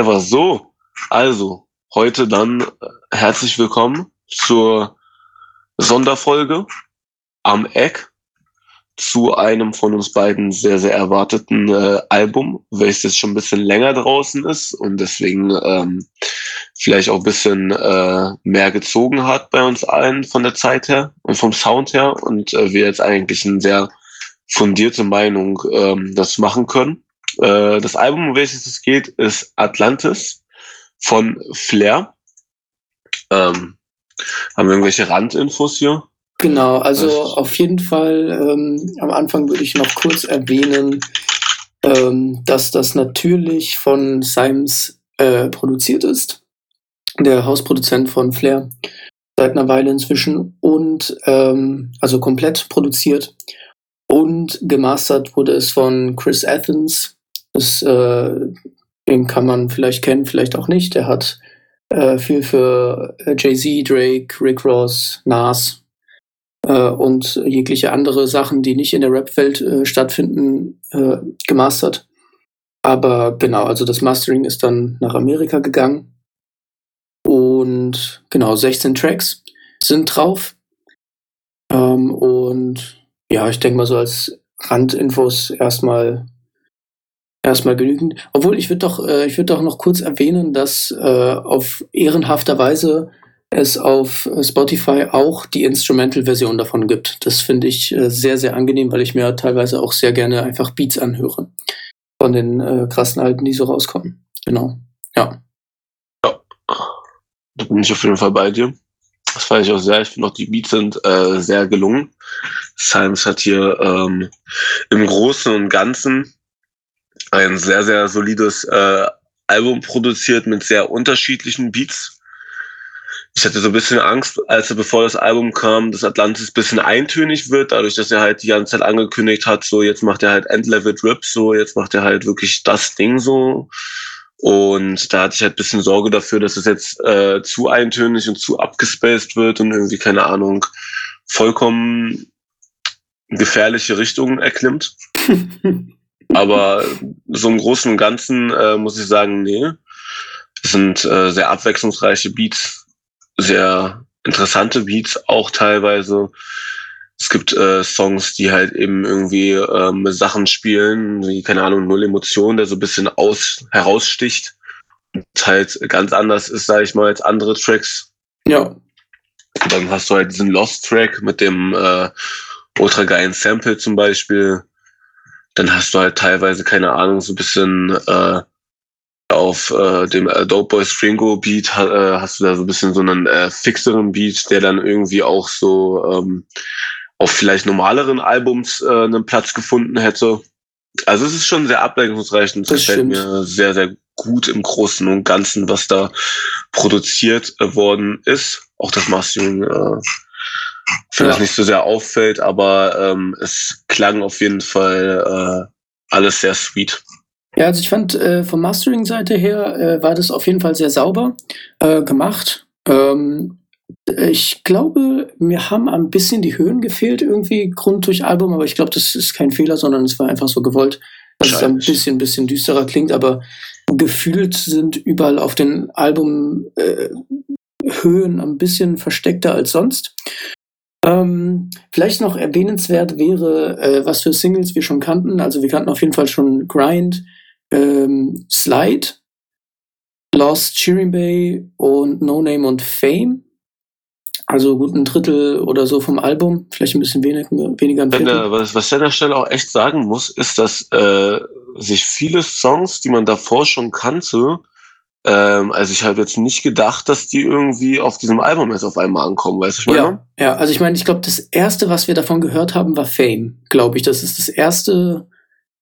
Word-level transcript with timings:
Ever. 0.00 0.18
So, 0.18 0.72
also, 1.10 1.68
heute 1.94 2.26
dann 2.26 2.62
äh, 2.62 2.66
herzlich 3.12 3.58
willkommen 3.58 4.06
zur 4.28 4.96
Sonderfolge 5.76 6.64
am 7.42 7.66
Eck 7.66 8.10
zu 8.96 9.34
einem 9.34 9.74
von 9.74 9.92
uns 9.92 10.10
beiden 10.10 10.52
sehr, 10.52 10.78
sehr 10.78 10.94
erwarteten 10.94 11.68
äh, 11.68 12.00
Album, 12.08 12.64
welches 12.70 13.02
jetzt 13.02 13.18
schon 13.18 13.32
ein 13.32 13.34
bisschen 13.34 13.60
länger 13.60 13.92
draußen 13.92 14.46
ist 14.46 14.72
und 14.72 14.96
deswegen 14.96 15.50
ähm, 15.64 16.06
vielleicht 16.78 17.10
auch 17.10 17.18
ein 17.18 17.22
bisschen 17.22 17.70
äh, 17.70 18.30
mehr 18.42 18.70
gezogen 18.70 19.24
hat 19.24 19.50
bei 19.50 19.62
uns 19.62 19.84
allen 19.84 20.24
von 20.24 20.44
der 20.44 20.54
Zeit 20.54 20.88
her 20.88 21.12
und 21.24 21.34
vom 21.34 21.52
Sound 21.52 21.92
her 21.92 22.14
und 22.22 22.54
äh, 22.54 22.72
wir 22.72 22.86
jetzt 22.86 23.02
eigentlich 23.02 23.44
eine 23.44 23.60
sehr 23.60 23.90
fundierte 24.50 25.04
Meinung 25.04 25.60
ähm, 25.74 26.14
das 26.14 26.38
machen 26.38 26.66
können. 26.66 27.04
Äh, 27.38 27.80
das 27.80 27.96
Album, 27.96 28.30
um 28.30 28.36
welches 28.36 28.66
es 28.66 28.82
geht, 28.82 29.08
ist 29.08 29.52
Atlantis 29.56 30.42
von 30.98 31.40
Flair. 31.52 32.14
Ähm, 33.30 33.76
haben 34.56 34.68
wir 34.68 34.72
irgendwelche 34.72 35.08
Randinfos 35.08 35.78
hier? 35.78 36.02
Genau, 36.38 36.78
also 36.78 37.06
Was? 37.06 37.32
auf 37.34 37.58
jeden 37.58 37.78
Fall 37.78 38.30
ähm, 38.30 38.96
am 39.00 39.10
Anfang 39.10 39.48
würde 39.48 39.62
ich 39.62 39.74
noch 39.74 39.94
kurz 39.94 40.24
erwähnen, 40.24 41.00
ähm, 41.82 42.42
dass 42.46 42.70
das 42.70 42.94
natürlich 42.94 43.78
von 43.78 44.22
Symes 44.22 45.00
äh, 45.18 45.48
produziert 45.48 46.02
ist, 46.02 46.42
der 47.18 47.44
Hausproduzent 47.44 48.08
von 48.08 48.32
Flair, 48.32 48.70
seit 49.38 49.52
einer 49.52 49.68
Weile 49.68 49.90
inzwischen 49.90 50.56
und 50.60 51.16
ähm, 51.26 51.92
also 52.00 52.20
komplett 52.20 52.68
produziert 52.70 53.34
und 54.06 54.58
gemastert 54.62 55.36
wurde 55.36 55.52
es 55.52 55.70
von 55.70 56.16
Chris 56.16 56.44
Athens, 56.44 57.16
das, 57.52 57.82
äh, 57.82 58.34
den 59.08 59.26
kann 59.26 59.46
man 59.46 59.70
vielleicht 59.70 60.02
kennen, 60.04 60.26
vielleicht 60.26 60.56
auch 60.56 60.68
nicht. 60.68 60.94
Der 60.94 61.06
hat 61.06 61.38
äh, 61.88 62.18
viel 62.18 62.42
für 62.42 63.16
äh, 63.18 63.34
Jay-Z, 63.36 63.88
Drake, 63.88 64.40
Rick 64.40 64.64
Ross, 64.64 65.22
Nas 65.24 65.82
äh, 66.66 66.88
und 66.88 67.36
jegliche 67.44 67.92
andere 67.92 68.26
Sachen, 68.26 68.62
die 68.62 68.76
nicht 68.76 68.94
in 68.94 69.00
der 69.00 69.10
Rap-Welt 69.10 69.60
äh, 69.60 69.84
stattfinden, 69.84 70.80
äh, 70.92 71.16
gemastert. 71.46 72.06
Aber 72.82 73.36
genau, 73.36 73.64
also 73.64 73.84
das 73.84 74.00
Mastering 74.00 74.44
ist 74.44 74.62
dann 74.62 74.96
nach 75.00 75.14
Amerika 75.14 75.58
gegangen. 75.58 76.14
Und 77.26 78.24
genau, 78.30 78.56
16 78.56 78.94
Tracks 78.94 79.42
sind 79.82 80.06
drauf. 80.06 80.56
Ähm, 81.70 82.12
und 82.14 83.06
ja, 83.30 83.48
ich 83.48 83.60
denke 83.60 83.76
mal 83.76 83.86
so 83.86 83.96
als 83.96 84.40
Randinfos 84.60 85.50
erstmal 85.50 86.26
erstmal 87.42 87.76
genügend. 87.76 88.14
Obwohl, 88.32 88.58
ich 88.58 88.68
würde 88.68 88.78
doch, 88.78 89.06
äh, 89.06 89.26
ich 89.26 89.36
würde 89.36 89.54
doch 89.54 89.62
noch 89.62 89.78
kurz 89.78 90.00
erwähnen, 90.00 90.52
dass 90.52 90.90
äh, 90.90 91.02
auf 91.02 91.84
ehrenhafter 91.92 92.58
Weise 92.58 93.10
es 93.50 93.76
auf 93.76 94.28
Spotify 94.42 95.06
auch 95.10 95.44
die 95.46 95.64
Instrumental-Version 95.64 96.56
davon 96.56 96.86
gibt. 96.86 97.26
Das 97.26 97.40
finde 97.40 97.66
ich 97.66 97.92
äh, 97.92 98.08
sehr, 98.08 98.38
sehr 98.38 98.54
angenehm, 98.54 98.92
weil 98.92 99.00
ich 99.00 99.14
mir 99.14 99.34
teilweise 99.34 99.82
auch 99.82 99.92
sehr 99.92 100.12
gerne 100.12 100.42
einfach 100.42 100.70
Beats 100.70 100.98
anhöre. 100.98 101.50
Von 102.22 102.32
den 102.32 102.60
äh, 102.60 102.86
krassen 102.88 103.20
Alten, 103.20 103.44
die 103.44 103.52
so 103.52 103.64
rauskommen. 103.64 104.24
Genau. 104.44 104.78
Ja. 105.16 105.42
Ja. 106.24 106.40
Da 107.56 107.64
bin 107.64 107.78
ich 107.78 107.90
auf 107.90 108.02
jeden 108.04 108.16
Fall 108.16 108.30
bei 108.30 108.50
dir. 108.50 108.72
Das 109.34 109.44
fand 109.44 109.64
ich 109.64 109.72
auch 109.72 109.78
sehr. 109.78 110.00
Ich 110.00 110.08
finde 110.08 110.28
auch 110.28 110.34
die 110.34 110.46
Beats 110.46 110.70
sind 110.70 111.00
äh, 111.04 111.40
sehr 111.40 111.66
gelungen. 111.66 112.12
Science 112.76 113.26
hat 113.26 113.40
hier 113.40 113.78
ähm, 113.80 114.28
im 114.90 115.06
Großen 115.06 115.54
und 115.54 115.68
Ganzen 115.68 116.32
ein 117.30 117.58
sehr, 117.58 117.82
sehr 117.82 118.08
solides 118.08 118.64
äh, 118.64 119.06
Album 119.46 119.80
produziert 119.80 120.46
mit 120.46 120.62
sehr 120.62 120.90
unterschiedlichen 120.90 121.70
Beats. 121.72 122.18
Ich 123.36 123.44
hatte 123.44 123.60
so 123.60 123.68
ein 123.68 123.72
bisschen 123.72 124.00
Angst, 124.00 124.40
als 124.48 124.70
er 124.70 124.76
bevor 124.76 125.04
das 125.04 125.14
Album 125.14 125.52
kam, 125.52 125.92
dass 125.92 126.02
Atlantis 126.02 126.50
ein 126.50 126.54
bisschen 126.54 126.78
eintönig 126.80 127.50
wird, 127.50 127.70
dadurch, 127.70 127.94
dass 127.94 128.10
er 128.10 128.20
halt 128.20 128.42
die 128.42 128.48
ganze 128.48 128.72
Zeit 128.72 128.82
angekündigt 128.82 129.46
hat, 129.46 129.64
so 129.64 129.82
jetzt 129.82 130.02
macht 130.02 130.22
er 130.22 130.30
halt 130.30 130.46
Endlevel 130.46 130.94
Drip, 130.94 131.24
so 131.24 131.54
jetzt 131.54 131.76
macht 131.76 131.94
er 131.94 132.02
halt 132.02 132.26
wirklich 132.26 132.62
das 132.64 132.94
Ding 132.96 133.18
so. 133.18 133.68
Und 134.38 135.12
da 135.12 135.24
hatte 135.24 135.34
ich 135.34 135.42
halt 135.42 135.52
ein 135.52 135.56
bisschen 135.56 135.82
Sorge 135.82 136.10
dafür, 136.10 136.40
dass 136.40 136.56
es 136.56 136.64
jetzt 136.64 136.98
äh, 137.04 137.42
zu 137.42 137.68
eintönig 137.68 138.28
und 138.28 138.38
zu 138.38 138.58
abgespaced 138.58 139.36
wird 139.36 139.60
und 139.60 139.70
irgendwie, 139.70 139.98
keine 139.98 140.24
Ahnung, 140.26 140.64
vollkommen 141.26 142.32
gefährliche 143.28 143.96
Richtungen 143.98 144.38
erklimmt. 144.38 144.96
Aber 146.34 146.84
so 147.28 147.48
im 147.48 147.58
Großen 147.58 147.90
und 147.90 147.96
Ganzen 147.96 148.50
äh, 148.50 148.76
muss 148.76 148.98
ich 148.98 149.06
sagen, 149.06 149.42
nee. 149.42 149.70
Es 150.62 150.72
sind 150.72 151.04
äh, 151.04 151.30
sehr 151.30 151.50
abwechslungsreiche 151.50 152.30
Beats, 152.30 152.86
sehr 153.38 154.04
interessante 154.24 154.82
Beats 154.82 155.18
auch 155.28 155.50
teilweise. 155.50 156.28
Es 157.18 157.28
gibt 157.28 157.52
äh, 157.52 157.82
Songs, 157.82 158.34
die 158.34 158.50
halt 158.50 158.72
eben 158.72 159.04
irgendwie 159.04 159.52
ähm, 159.52 160.06
Sachen 160.10 160.46
spielen, 160.46 161.26
wie, 161.26 161.42
keine 161.42 161.62
Ahnung, 161.62 161.86
Null 161.86 162.04
Emotion, 162.04 162.56
der 162.56 162.66
so 162.66 162.76
ein 162.76 162.80
bisschen 162.80 163.08
aus, 163.08 163.64
heraussticht. 163.72 164.54
Und 165.14 165.24
halt 165.44 165.78
ganz 165.88 166.12
anders 166.12 166.48
ist, 166.48 166.66
sage 166.66 166.84
ich 166.84 166.94
mal, 166.94 167.06
als 167.06 167.20
andere 167.20 167.54
Tracks. 167.54 168.12
Ja. 168.46 168.74
Dann 169.68 169.90
hast 169.90 170.08
du 170.08 170.14
halt 170.14 170.32
diesen 170.32 170.50
Lost-Track 170.50 171.20
mit 171.22 171.40
dem 171.40 171.74
äh, 171.74 172.08
ultra 172.78 173.04
geilen 173.04 173.32
Sample 173.32 173.76
zum 173.76 173.96
Beispiel 173.96 174.62
dann 175.54 175.74
hast 175.74 175.94
du 175.94 175.98
halt 175.98 176.16
teilweise, 176.16 176.64
keine 176.64 176.92
Ahnung, 176.92 177.20
so 177.20 177.32
ein 177.32 177.36
bisschen 177.36 177.96
äh, 178.06 178.40
auf 179.30 179.70
äh, 179.70 180.06
dem 180.06 180.28
äh, 180.28 180.46
Dope 180.46 180.76
Boy 180.76 180.84
Stringo 180.84 181.36
Beat 181.36 181.68
äh, 181.76 182.18
hast 182.18 182.40
du 182.40 182.44
da 182.44 182.56
so 182.56 182.62
ein 182.62 182.66
bisschen 182.66 182.94
so 182.94 183.00
einen 183.00 183.26
äh, 183.26 183.50
fixeren 183.50 184.12
Beat, 184.12 184.50
der 184.50 184.60
dann 184.60 184.84
irgendwie 184.84 185.22
auch 185.22 185.48
so 185.48 186.04
ähm, 186.12 186.44
auf 187.18 187.30
vielleicht 187.30 187.66
normaleren 187.66 188.20
Albums 188.20 188.82
äh, 188.82 189.04
einen 189.04 189.26
Platz 189.26 189.54
gefunden 189.54 189.98
hätte. 189.98 190.40
Also 191.06 191.26
es 191.26 191.34
ist 191.34 191.46
schon 191.46 191.66
sehr 191.66 191.82
abwechslungsreich 191.82 192.56
und 192.56 192.62
es 192.62 192.86
gefällt 192.86 193.06
mir 193.06 193.44
sehr, 193.44 193.74
sehr 193.74 193.94
gut 194.16 194.48
im 194.48 194.62
Großen 194.62 195.06
und 195.06 195.24
Ganzen, 195.24 195.68
was 195.68 195.86
da 195.86 196.10
produziert 196.72 197.54
äh, 197.60 197.74
worden 197.74 198.20
ist. 198.24 198.62
Auch 198.78 198.90
das 198.90 199.08
Mastering 199.08 199.62
äh, 199.62 200.00
vielleicht 201.10 201.38
ja. 201.38 201.42
nicht 201.42 201.54
so 201.54 201.62
sehr 201.62 201.84
auffällt, 201.84 202.40
aber 202.40 203.12
ähm, 203.12 203.34
es 203.40 203.84
klang 203.88 204.22
auf 204.22 204.40
jeden 204.40 204.60
Fall 204.60 205.24
äh, 205.68 206.14
alles 206.14 206.40
sehr 206.40 206.54
sweet. 206.54 207.02
Ja, 207.56 207.66
also 207.66 207.80
ich 207.80 207.88
fand 207.88 208.14
äh, 208.14 208.44
von 208.44 208.60
Mastering-Seite 208.60 209.36
her 209.36 209.76
äh, 209.76 210.02
war 210.02 210.14
das 210.14 210.30
auf 210.30 210.46
jeden 210.46 210.60
Fall 210.60 210.74
sehr 210.74 210.90
sauber 210.90 211.36
äh, 211.80 212.02
gemacht. 212.02 212.66
Ähm, 212.88 213.58
ich 214.06 214.62
glaube, 214.62 215.32
mir 215.38 215.70
haben 215.70 215.88
ein 215.88 216.10
bisschen 216.10 216.42
die 216.42 216.56
Höhen 216.56 216.80
gefehlt 216.80 217.22
irgendwie 217.22 217.70
Grund 217.70 218.06
durch 218.06 218.24
Album, 218.24 218.52
aber 218.52 218.64
ich 218.64 218.76
glaube, 218.76 218.90
das 218.92 219.14
ist 219.14 219.34
kein 219.34 219.50
Fehler, 219.50 219.76
sondern 219.76 220.04
es 220.04 220.18
war 220.18 220.28
einfach 220.28 220.48
so 220.48 220.62
gewollt, 220.62 221.00
dass 221.38 221.52
es 221.52 221.62
ein 221.62 221.76
bisschen, 221.76 222.18
bisschen 222.18 222.46
düsterer 222.46 222.86
klingt, 222.86 223.12
aber 223.12 223.40
gefühlt 223.96 224.54
sind 224.54 224.96
überall 224.96 225.38
auf 225.38 225.54
den 225.54 225.90
Album 225.90 226.66
äh, 226.76 227.08
Höhen 228.02 228.40
ein 228.40 228.58
bisschen 228.58 228.98
versteckter 228.98 229.54
als 229.54 229.72
sonst. 229.72 230.14
Ähm, 231.04 231.70
vielleicht 231.92 232.20
noch 232.20 232.36
erwähnenswert 232.36 233.16
wäre, 233.16 233.78
äh, 233.80 234.04
was 234.04 234.22
für 234.22 234.32
Singles 234.32 234.74
wir 234.74 234.82
schon 234.82 235.00
kannten. 235.00 235.40
Also 235.40 235.62
wir 235.62 235.68
kannten 235.68 235.88
auf 235.88 236.00
jeden 236.02 236.12
Fall 236.12 236.26
schon 236.26 236.68
Grind, 236.68 237.24
ähm, 237.70 238.46
Slide, 238.50 239.08
Lost, 240.34 240.76
Cheering 240.76 241.10
Bay 241.10 241.70
und 241.76 242.20
No 242.20 242.42
Name 242.42 242.66
und 242.66 242.82
Fame. 242.82 243.44
Also 244.46 244.76
gut 244.76 244.94
ein 244.94 245.04
Drittel 245.04 245.60
oder 245.60 245.86
so 245.86 246.00
vom 246.00 246.18
Album, 246.18 246.66
vielleicht 246.72 246.96
ein 246.96 247.00
bisschen 247.00 247.22
weniger, 247.22 247.48
weniger 247.50 248.02
ein 248.02 248.10
Viertel. 248.10 248.50
Was, 248.50 248.74
was 248.74 248.86
ich 248.86 248.94
an 248.94 249.00
der 249.00 249.10
Stelle 249.12 249.36
auch 249.36 249.48
echt 249.48 249.70
sagen 249.70 250.06
muss, 250.06 250.28
ist, 250.28 250.58
dass 250.58 250.88
äh, 250.90 251.38
sich 251.76 252.04
viele 252.04 252.42
Songs, 252.42 253.00
die 253.00 253.10
man 253.10 253.24
davor 253.24 253.64
schon 253.64 253.92
kannte, 253.92 254.58
ähm, 255.26 255.72
also 255.72 255.92
ich 255.92 256.02
habe 256.02 256.20
jetzt 256.20 256.38
nicht 256.38 256.62
gedacht, 256.62 257.08
dass 257.08 257.28
die 257.28 257.42
irgendwie 257.42 258.00
auf 258.00 258.16
diesem 258.16 258.40
Album 258.40 258.70
jetzt 258.72 258.84
auf 258.84 258.96
einmal 258.96 259.26
ankommen, 259.26 259.60
weißt 259.60 259.78
du, 259.78 259.80
ich 259.82 259.86
meine? 259.86 260.20
Ja, 260.38 260.44
ja, 260.44 260.56
also 260.56 260.72
ich 260.72 260.80
meine, 260.80 260.96
ich 260.96 261.04
glaube, 261.04 261.20
das 261.20 261.38
erste, 261.38 261.90
was 261.90 262.08
wir 262.08 262.14
davon 262.14 262.40
gehört 262.40 262.74
haben, 262.74 262.96
war 262.96 263.04
Fame, 263.04 263.58
glaube 263.68 263.98
ich. 263.98 264.02
Das 264.02 264.22
ist 264.22 264.38
das 264.38 264.48
erste. 264.48 265.28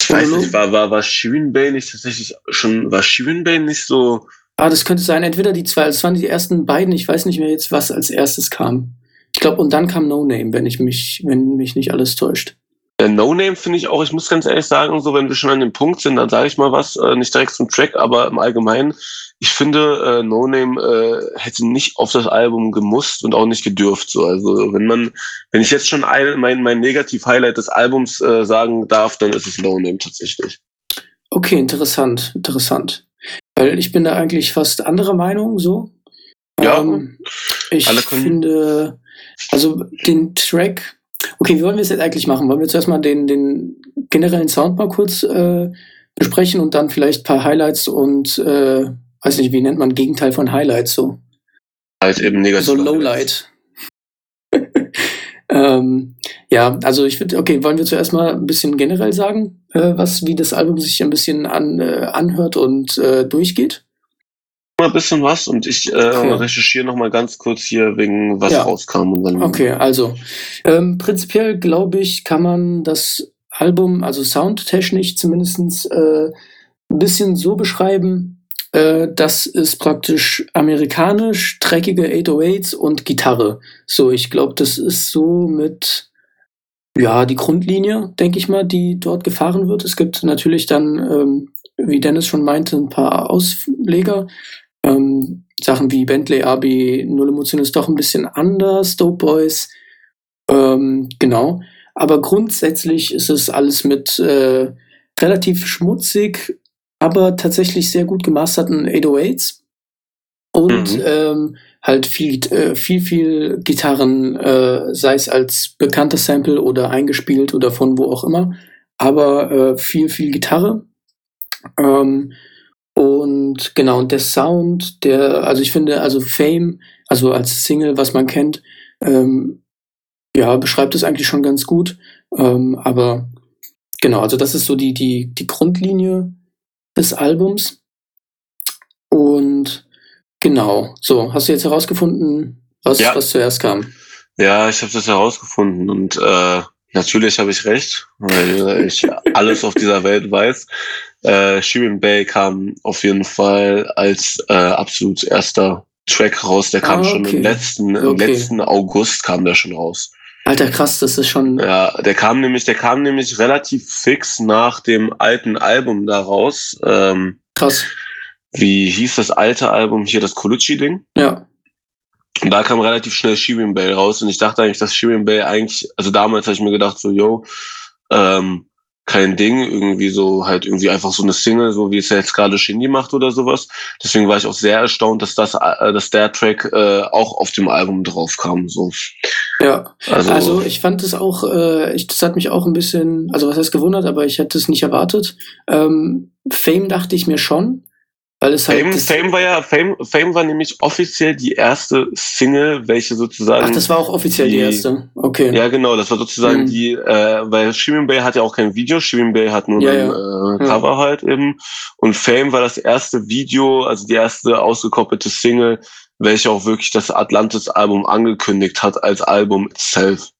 Ich 0.02 0.11
weiß 0.11 0.31
nicht, 0.31 0.52
war, 0.52 0.73
war, 0.73 0.90
war 0.90 1.05
Bay 1.52 1.70
nicht 1.70 1.90
tatsächlich 1.90 2.35
schon, 2.49 2.90
war 2.90 3.02
Bay 3.44 3.58
nicht 3.58 3.87
so. 3.87 4.26
Ah, 4.56 4.70
das 4.70 4.85
könnte 4.85 5.02
sein, 5.02 5.23
entweder 5.23 5.52
die 5.52 5.64
zwei, 5.64 5.84
das 5.87 6.02
waren 6.02 6.14
die 6.14 6.26
ersten 6.26 6.67
beiden, 6.67 6.93
ich 6.93 7.06
weiß 7.06 7.26
nicht 7.26 7.38
mehr 7.38 7.50
jetzt, 7.50 7.70
was 7.70 7.93
als 7.93 8.11
erstes 8.11 8.50
kam. 8.50 8.94
Ich 9.32 9.41
glaube, 9.41 9.62
und 9.62 9.73
dann 9.73 9.87
kam 9.87 10.08
No 10.08 10.25
Name, 10.25 10.52
wenn 10.52 10.67
ich 10.67 10.81
mich, 10.81 11.23
wenn 11.25 11.56
mich 11.56 11.76
nicht 11.76 11.93
alles 11.93 12.17
täuscht. 12.17 12.56
Der 13.00 13.09
No 13.09 13.33
Name 13.33 13.55
finde 13.55 13.79
ich 13.79 13.89
auch, 13.89 14.03
ich 14.03 14.12
muss 14.12 14.29
ganz 14.29 14.45
ehrlich 14.45 14.67
sagen, 14.67 15.00
so 15.00 15.15
wenn 15.15 15.29
wir 15.29 15.37
schon 15.37 15.50
an 15.50 15.61
dem 15.61 15.73
Punkt 15.73 16.00
sind, 16.00 16.17
dann 16.17 16.29
sage 16.29 16.49
ich 16.49 16.59
mal 16.59 16.73
was, 16.73 16.97
äh, 16.97 17.15
nicht 17.15 17.33
direkt 17.33 17.53
zum 17.53 17.69
Track, 17.69 17.95
aber 17.95 18.27
im 18.27 18.39
Allgemeinen 18.39 18.95
ich 19.41 19.50
finde, 19.50 20.21
äh, 20.21 20.23
No 20.23 20.47
Name 20.47 20.81
äh, 20.81 21.39
hätte 21.39 21.67
nicht 21.67 21.97
auf 21.97 22.11
das 22.12 22.27
Album 22.27 22.73
gemusst 22.73 23.25
und 23.25 23.35
auch 23.35 23.47
nicht 23.47 23.62
gedürft. 23.62 24.11
So. 24.11 24.25
Also 24.25 24.73
wenn 24.73 24.87
man, 24.87 25.12
wenn 25.53 25.61
ich 25.61 25.71
jetzt 25.71 25.89
schon 25.89 26.03
ein, 26.05 26.41
mein, 26.41 26.62
mein 26.62 26.81
Negativ-Highlight 26.81 27.56
des 27.56 27.69
Albums 27.69 28.21
äh, 28.21 28.45
sagen 28.45 28.89
darf, 28.89 29.17
dann 29.19 29.33
ist 29.33 29.47
es 29.47 29.59
No 29.59 29.79
Name 29.79 29.99
tatsächlich. 29.99 30.59
Okay, 31.31 31.59
interessant, 31.59 32.33
interessant. 32.35 33.06
Weil 33.55 33.79
ich 33.79 33.93
bin 33.93 34.05
da 34.05 34.15
eigentlich 34.15 34.53
fast 34.53 34.85
anderer 34.85 35.15
Meinung 35.15 35.59
so. 35.59 35.91
Ja, 36.61 36.81
Ähm, 36.81 37.19
ich 37.71 37.89
finde, 37.89 38.99
also 39.53 39.85
den 40.06 40.35
Track, 40.35 40.98
okay, 41.38 41.56
wie 41.56 41.62
wollen 41.62 41.76
wir 41.76 41.82
es 41.82 41.88
jetzt 41.88 42.00
eigentlich 42.00 42.26
machen? 42.26 42.49
Wollen 42.49 42.61
wir 42.61 42.69
zuerst 42.69 42.88
mal 42.88 42.99
den, 42.99 43.26
den 43.26 43.82
generellen 44.11 44.49
Sound 44.49 44.76
mal 44.76 44.88
kurz 44.88 45.23
äh, 45.23 45.70
besprechen 46.14 46.61
und 46.61 46.75
dann 46.75 46.90
vielleicht 46.90 47.20
ein 47.20 47.25
paar 47.25 47.44
Highlights 47.44 47.88
und, 47.88 48.38
äh, 48.38 48.85
weiß 49.23 49.38
nicht, 49.38 49.52
wie 49.52 49.61
nennt 49.61 49.79
man 49.79 49.94
Gegenteil 49.94 50.32
von 50.32 50.52
Highlights 50.52 50.94
so? 50.94 51.19
halt 52.02 52.20
eben 52.20 52.40
negativ. 52.40 52.67
So 52.67 52.75
Lowlight. 52.75 53.50
ähm, 55.49 56.14
ja, 56.50 56.79
also 56.82 57.05
ich 57.05 57.20
würde, 57.20 57.38
okay, 57.38 57.62
wollen 57.62 57.79
wir 57.79 57.84
zuerst 57.84 58.12
mal 58.12 58.34
ein 58.34 58.46
bisschen 58.46 58.76
generell 58.76 59.12
sagen, 59.12 59.64
äh, 59.73 59.93
was, 59.96 60.25
wie 60.26 60.34
das 60.34 60.52
Album 60.52 60.79
sich 60.79 61.02
ein 61.02 61.11
bisschen 61.11 61.46
an, 61.46 61.81
äh, 61.81 62.08
anhört 62.12 62.56
und 62.56 62.99
äh, 62.99 63.26
durchgeht? 63.26 63.84
Mal 64.81 64.87
ein 64.87 64.93
bisschen 64.93 65.23
was 65.25 65.49
und 65.49 65.67
ich 65.67 65.93
äh, 65.93 65.97
Okay. 65.97 66.31
recherchiere 66.35 66.85
noch 66.85 66.95
mal 66.95 67.11
ganz 67.11 67.37
kurz 67.37 67.63
hier 67.63 67.97
wegen 67.97 68.41
was 68.41 68.53
Ja. 68.53 68.63
rauskam 68.63 69.13
und 69.13 69.25
dann. 69.25 69.43
Okay, 69.43 69.71
also 69.71 70.15
ähm, 70.65 70.99
prinzipiell 70.99 71.59
glaube 71.59 71.99
ich, 71.99 72.23
kann 72.23 72.43
man 72.43 72.85
das 72.85 73.33
Album, 73.51 74.05
also 74.05 74.23
soundtechnisch 74.23 75.17
zumindestens 75.17 75.85
äh, 75.87 76.31
ein 76.91 76.99
bisschen 77.01 77.35
so 77.35 77.57
beschreiben, 77.57 78.45
äh, 78.71 79.09
dass 79.13 79.47
es 79.47 79.75
praktisch 79.75 80.47
amerikanisch, 80.55 81.59
dreckige 81.59 82.05
808s 82.07 82.77
und 82.77 83.05
Gitarre. 83.05 83.59
So, 83.85 84.13
ich 84.13 84.31
glaube, 84.31 84.55
das 84.55 84.79
ist 84.79 85.11
so 85.11 85.49
mit, 85.49 86.09
ja, 86.97 87.27
die 87.27 87.35
Grundlinie, 87.35 88.13
denke 88.17 88.39
ich 88.39 88.49
mal, 88.49 88.65
die 88.65 89.01
dort 89.01 89.25
gefahren 89.25 89.67
wird. 89.67 89.85
Es 89.85 89.97
gibt 89.97 90.23
natürlich 90.23 90.67
dann, 90.67 90.99
ähm, 90.99 91.49
wie 91.79 91.99
Dennis 91.99 92.29
schon 92.29 92.45
meinte, 92.45 92.77
ein 92.77 92.89
paar 92.91 93.29
Ausleger. 93.31 94.29
Ähm, 94.88 95.44
Sachen 95.61 95.90
wie 95.90 96.05
Bentley 96.05 96.43
AB, 96.43 97.05
Null 97.06 97.29
Emotion 97.29 97.61
ist 97.61 97.76
doch 97.76 97.88
ein 97.88 97.94
bisschen 97.94 98.26
anders, 98.26 98.96
Dope 98.96 99.26
Boys, 99.26 99.69
ähm, 100.50 101.08
genau. 101.19 101.61
Aber 101.94 102.20
grundsätzlich 102.20 103.12
ist 103.12 103.29
es 103.29 103.50
alles 103.50 103.85
mit 103.85 104.19
äh, 104.20 104.73
relativ 105.20 105.67
schmutzig, 105.67 106.58
aber 107.00 107.37
tatsächlich 107.37 107.90
sehr 107.90 108.05
gut 108.05 108.23
gemasterten 108.23 108.87
808s. 108.87 109.62
Und 110.52 110.96
Mhm. 110.96 111.02
ähm, 111.05 111.56
halt 111.82 112.06
viel, 112.06 112.41
äh, 112.52 112.75
viel, 112.75 113.00
viel 113.00 113.58
Gitarren, 113.62 114.37
äh, 114.37 114.94
sei 114.94 115.14
es 115.14 115.29
als 115.29 115.75
bekanntes 115.79 116.25
Sample 116.25 116.61
oder 116.62 116.91
eingespielt 116.91 117.55
oder 117.55 117.70
von 117.70 117.99
wo 117.99 118.05
auch 118.12 118.25
immer. 118.25 118.55
Aber 118.96 119.50
äh, 119.50 119.79
viel, 119.79 120.08
viel 120.08 120.31
Gitarre. 120.31 120.84
Ähm, 121.79 122.32
und 122.94 123.75
genau, 123.75 123.99
und 123.99 124.12
der 124.12 124.19
Sound, 124.19 125.05
der, 125.05 125.44
also 125.44 125.62
ich 125.62 125.73
finde, 125.73 126.00
also 126.00 126.20
Fame, 126.20 126.81
also 127.06 127.32
als 127.32 127.64
Single, 127.64 127.96
was 127.96 128.12
man 128.12 128.26
kennt, 128.26 128.62
ähm, 129.00 129.62
ja, 130.37 130.56
beschreibt 130.56 130.94
es 130.94 131.05
eigentlich 131.05 131.26
schon 131.26 131.43
ganz 131.43 131.64
gut. 131.64 131.99
Ähm, 132.37 132.79
aber 132.82 133.29
genau, 134.00 134.20
also 134.20 134.37
das 134.37 134.55
ist 134.55 134.67
so 134.67 134.76
die, 134.76 134.94
die, 134.94 135.32
die 135.35 135.46
Grundlinie 135.46 136.32
des 136.96 137.12
Albums. 137.12 137.82
Und 139.11 139.87
genau, 140.41 140.94
so, 141.00 141.32
hast 141.32 141.49
du 141.49 141.52
jetzt 141.52 141.64
herausgefunden, 141.64 142.62
was, 142.82 142.99
Ja. 142.99 143.14
was 143.14 143.31
zuerst 143.31 143.61
kam? 143.61 143.93
Ja, 144.37 144.69
ich 144.69 144.82
habe 144.82 144.93
das 144.93 145.08
herausgefunden 145.08 145.91
und 145.91 146.17
äh, 146.17 146.62
natürlich 146.93 147.38
habe 147.38 147.50
ich 147.50 147.64
recht, 147.64 148.06
weil 148.19 148.87
ich 148.87 149.05
alles 149.34 149.64
auf 149.64 149.75
dieser 149.75 150.05
Welt 150.05 150.31
weiß. 150.31 150.67
Äh, 151.23 151.61
Shirin 151.62 151.99
Bay 152.00 152.25
kam 152.25 152.75
auf 152.85 153.03
jeden 153.03 153.25
Fall 153.25 153.91
als 153.97 154.38
äh, 154.49 154.53
absolut 154.55 155.25
erster 155.25 155.85
Track 156.06 156.44
raus. 156.44 156.70
Der 156.70 156.81
kam 156.81 157.00
Ah, 157.00 157.05
schon 157.05 157.26
okay. 157.26 157.37
im 157.37 157.43
letzten, 157.43 157.97
im 157.97 158.06
Okay. 158.09 158.26
letzten 158.26 158.61
August 158.61 159.23
kam 159.25 159.44
der 159.44 159.55
schon 159.55 159.73
raus. 159.75 160.12
Alter, 160.44 160.70
krass, 160.70 161.00
das 161.00 161.19
ist 161.19 161.29
schon. 161.29 161.59
Ja, 161.59 161.91
der 162.00 162.15
kam 162.15 162.41
nämlich, 162.41 162.65
der 162.65 162.75
kam 162.76 163.03
nämlich 163.03 163.38
relativ 163.38 163.93
fix 163.93 164.38
nach 164.38 164.81
dem 164.81 165.12
alten 165.19 165.59
Album 165.59 166.06
da 166.06 166.20
raus. 166.20 166.79
Ähm, 166.85 167.41
Krass. 167.55 167.85
wie 168.53 168.88
hieß 168.88 169.17
das 169.17 169.31
alte 169.31 169.70
Album 169.70 170.06
hier, 170.06 170.20
das 170.20 170.35
Colucci-Ding? 170.35 171.05
Ja. 171.17 171.47
Und 172.41 172.50
da 172.50 172.62
kam 172.62 172.81
relativ 172.81 173.12
schnell 173.15 173.37
Shirin 173.37 173.75
Bay 173.75 173.93
raus 173.93 174.23
und 174.23 174.29
ich 174.29 174.38
dachte 174.38 174.62
eigentlich, 174.62 174.79
dass 174.79 174.94
Shirin 174.94 175.25
Bay 175.25 175.43
eigentlich, 175.43 175.87
also 175.97 176.11
damals 176.12 176.47
habe 176.47 176.55
ich 176.55 176.61
mir 176.61 176.70
gedacht, 176.70 176.99
so, 176.99 177.11
yo, 177.11 177.44
ähm, 178.11 178.69
kein 179.08 179.37
Ding, 179.37 179.62
irgendwie 179.62 180.10
so, 180.10 180.46
halt 180.46 180.66
irgendwie 180.66 180.90
einfach 180.90 181.12
so 181.12 181.22
eine 181.22 181.32
Single, 181.32 181.72
so 181.72 181.90
wie 181.90 181.96
es 181.96 182.10
jetzt 182.10 182.34
gerade 182.34 182.58
Shindy 182.58 182.88
macht 182.88 183.14
oder 183.14 183.31
sowas. 183.31 183.66
Deswegen 184.05 184.28
war 184.28 184.37
ich 184.37 184.46
auch 184.46 184.52
sehr 184.52 184.78
erstaunt, 184.78 185.22
dass 185.22 185.34
das, 185.34 185.55
äh, 185.55 185.93
dass 185.93 186.10
der 186.10 186.31
Track 186.31 186.69
äh, 186.72 187.02
auch 187.02 187.38
auf 187.38 187.50
dem 187.50 187.69
Album 187.69 188.05
drauf 188.05 188.37
kam. 188.37 188.69
So. 188.69 188.90
Ja. 189.60 189.94
Also, 190.10 190.31
Also 190.31 190.60
ich 190.60 190.81
fand 190.81 191.02
es 191.02 191.14
auch, 191.14 191.43
äh, 191.44 191.94
ich, 191.94 192.06
das 192.06 192.20
hat 192.22 192.37
mich 192.37 192.50
auch 192.50 192.66
ein 192.66 192.75
bisschen, 192.75 193.31
also 193.32 193.49
was 193.49 193.56
heißt 193.56 193.72
gewundert, 193.72 194.05
aber 194.05 194.26
ich 194.26 194.38
hätte 194.38 194.58
es 194.58 194.69
nicht 194.69 194.82
erwartet. 194.82 195.37
Ähm, 195.66 196.32
Fame 196.50 196.88
dachte 196.88 197.16
ich 197.16 197.26
mir 197.26 197.38
schon, 197.38 197.84
halt. 198.40 198.61
Fame, 198.61 198.93
Fame 198.93 199.32
war 199.32 199.40
ja, 199.40 199.62
Fame, 199.62 199.96
Fame 200.02 200.35
war 200.35 200.44
nämlich 200.44 200.76
offiziell 200.81 201.35
die 201.35 201.52
erste 201.52 202.06
Single, 202.14 202.87
welche 202.87 203.14
sozusagen. 203.17 203.64
ach, 203.64 203.70
das 203.70 203.88
war 203.88 203.99
auch 203.99 204.08
offiziell 204.08 204.49
die, 204.49 204.56
die- 204.56 204.62
erste. 204.62 205.08
Okay. 205.14 205.55
Ja, 205.55 205.69
genau, 205.69 205.96
das 205.96 206.11
war 206.11 206.19
sozusagen 206.19 206.62
Mhm. 206.62 206.67
die, 206.67 206.93
äh, 206.93 207.43
weil 207.50 207.73
Shirin 207.75 208.06
Bay 208.06 208.19
hat 208.20 208.37
ja 208.37 208.43
auch 208.43 208.55
kein 208.55 208.75
Video, 208.75 209.00
Shirin 209.00 209.32
Bay 209.32 209.49
hat 209.49 209.67
nur 209.69 209.81
Ja, 209.82 209.90
ein 209.90 209.99
ja. 209.99 210.55
äh, 210.55 210.58
Cover 210.69 210.96
halt 210.99 211.23
eben. 211.25 211.56
Und 211.96 212.14
Fame 212.17 212.52
war 212.52 212.61
das 212.61 212.79
erste 212.79 213.26
Video, 213.29 213.82
also 213.85 214.06
die 214.06 214.14
erste 214.14 214.61
ausgekoppelte 214.61 215.29
Single, 215.29 215.81
welche 216.20 216.50
auch 216.50 216.64
wirklich 216.64 216.91
das 216.91 217.11
Atlantis-Album 217.11 218.06
angekündigt 218.06 218.82
hat 218.82 219.02
als 219.02 219.20
Album 219.23 219.69
itself. 219.69 220.31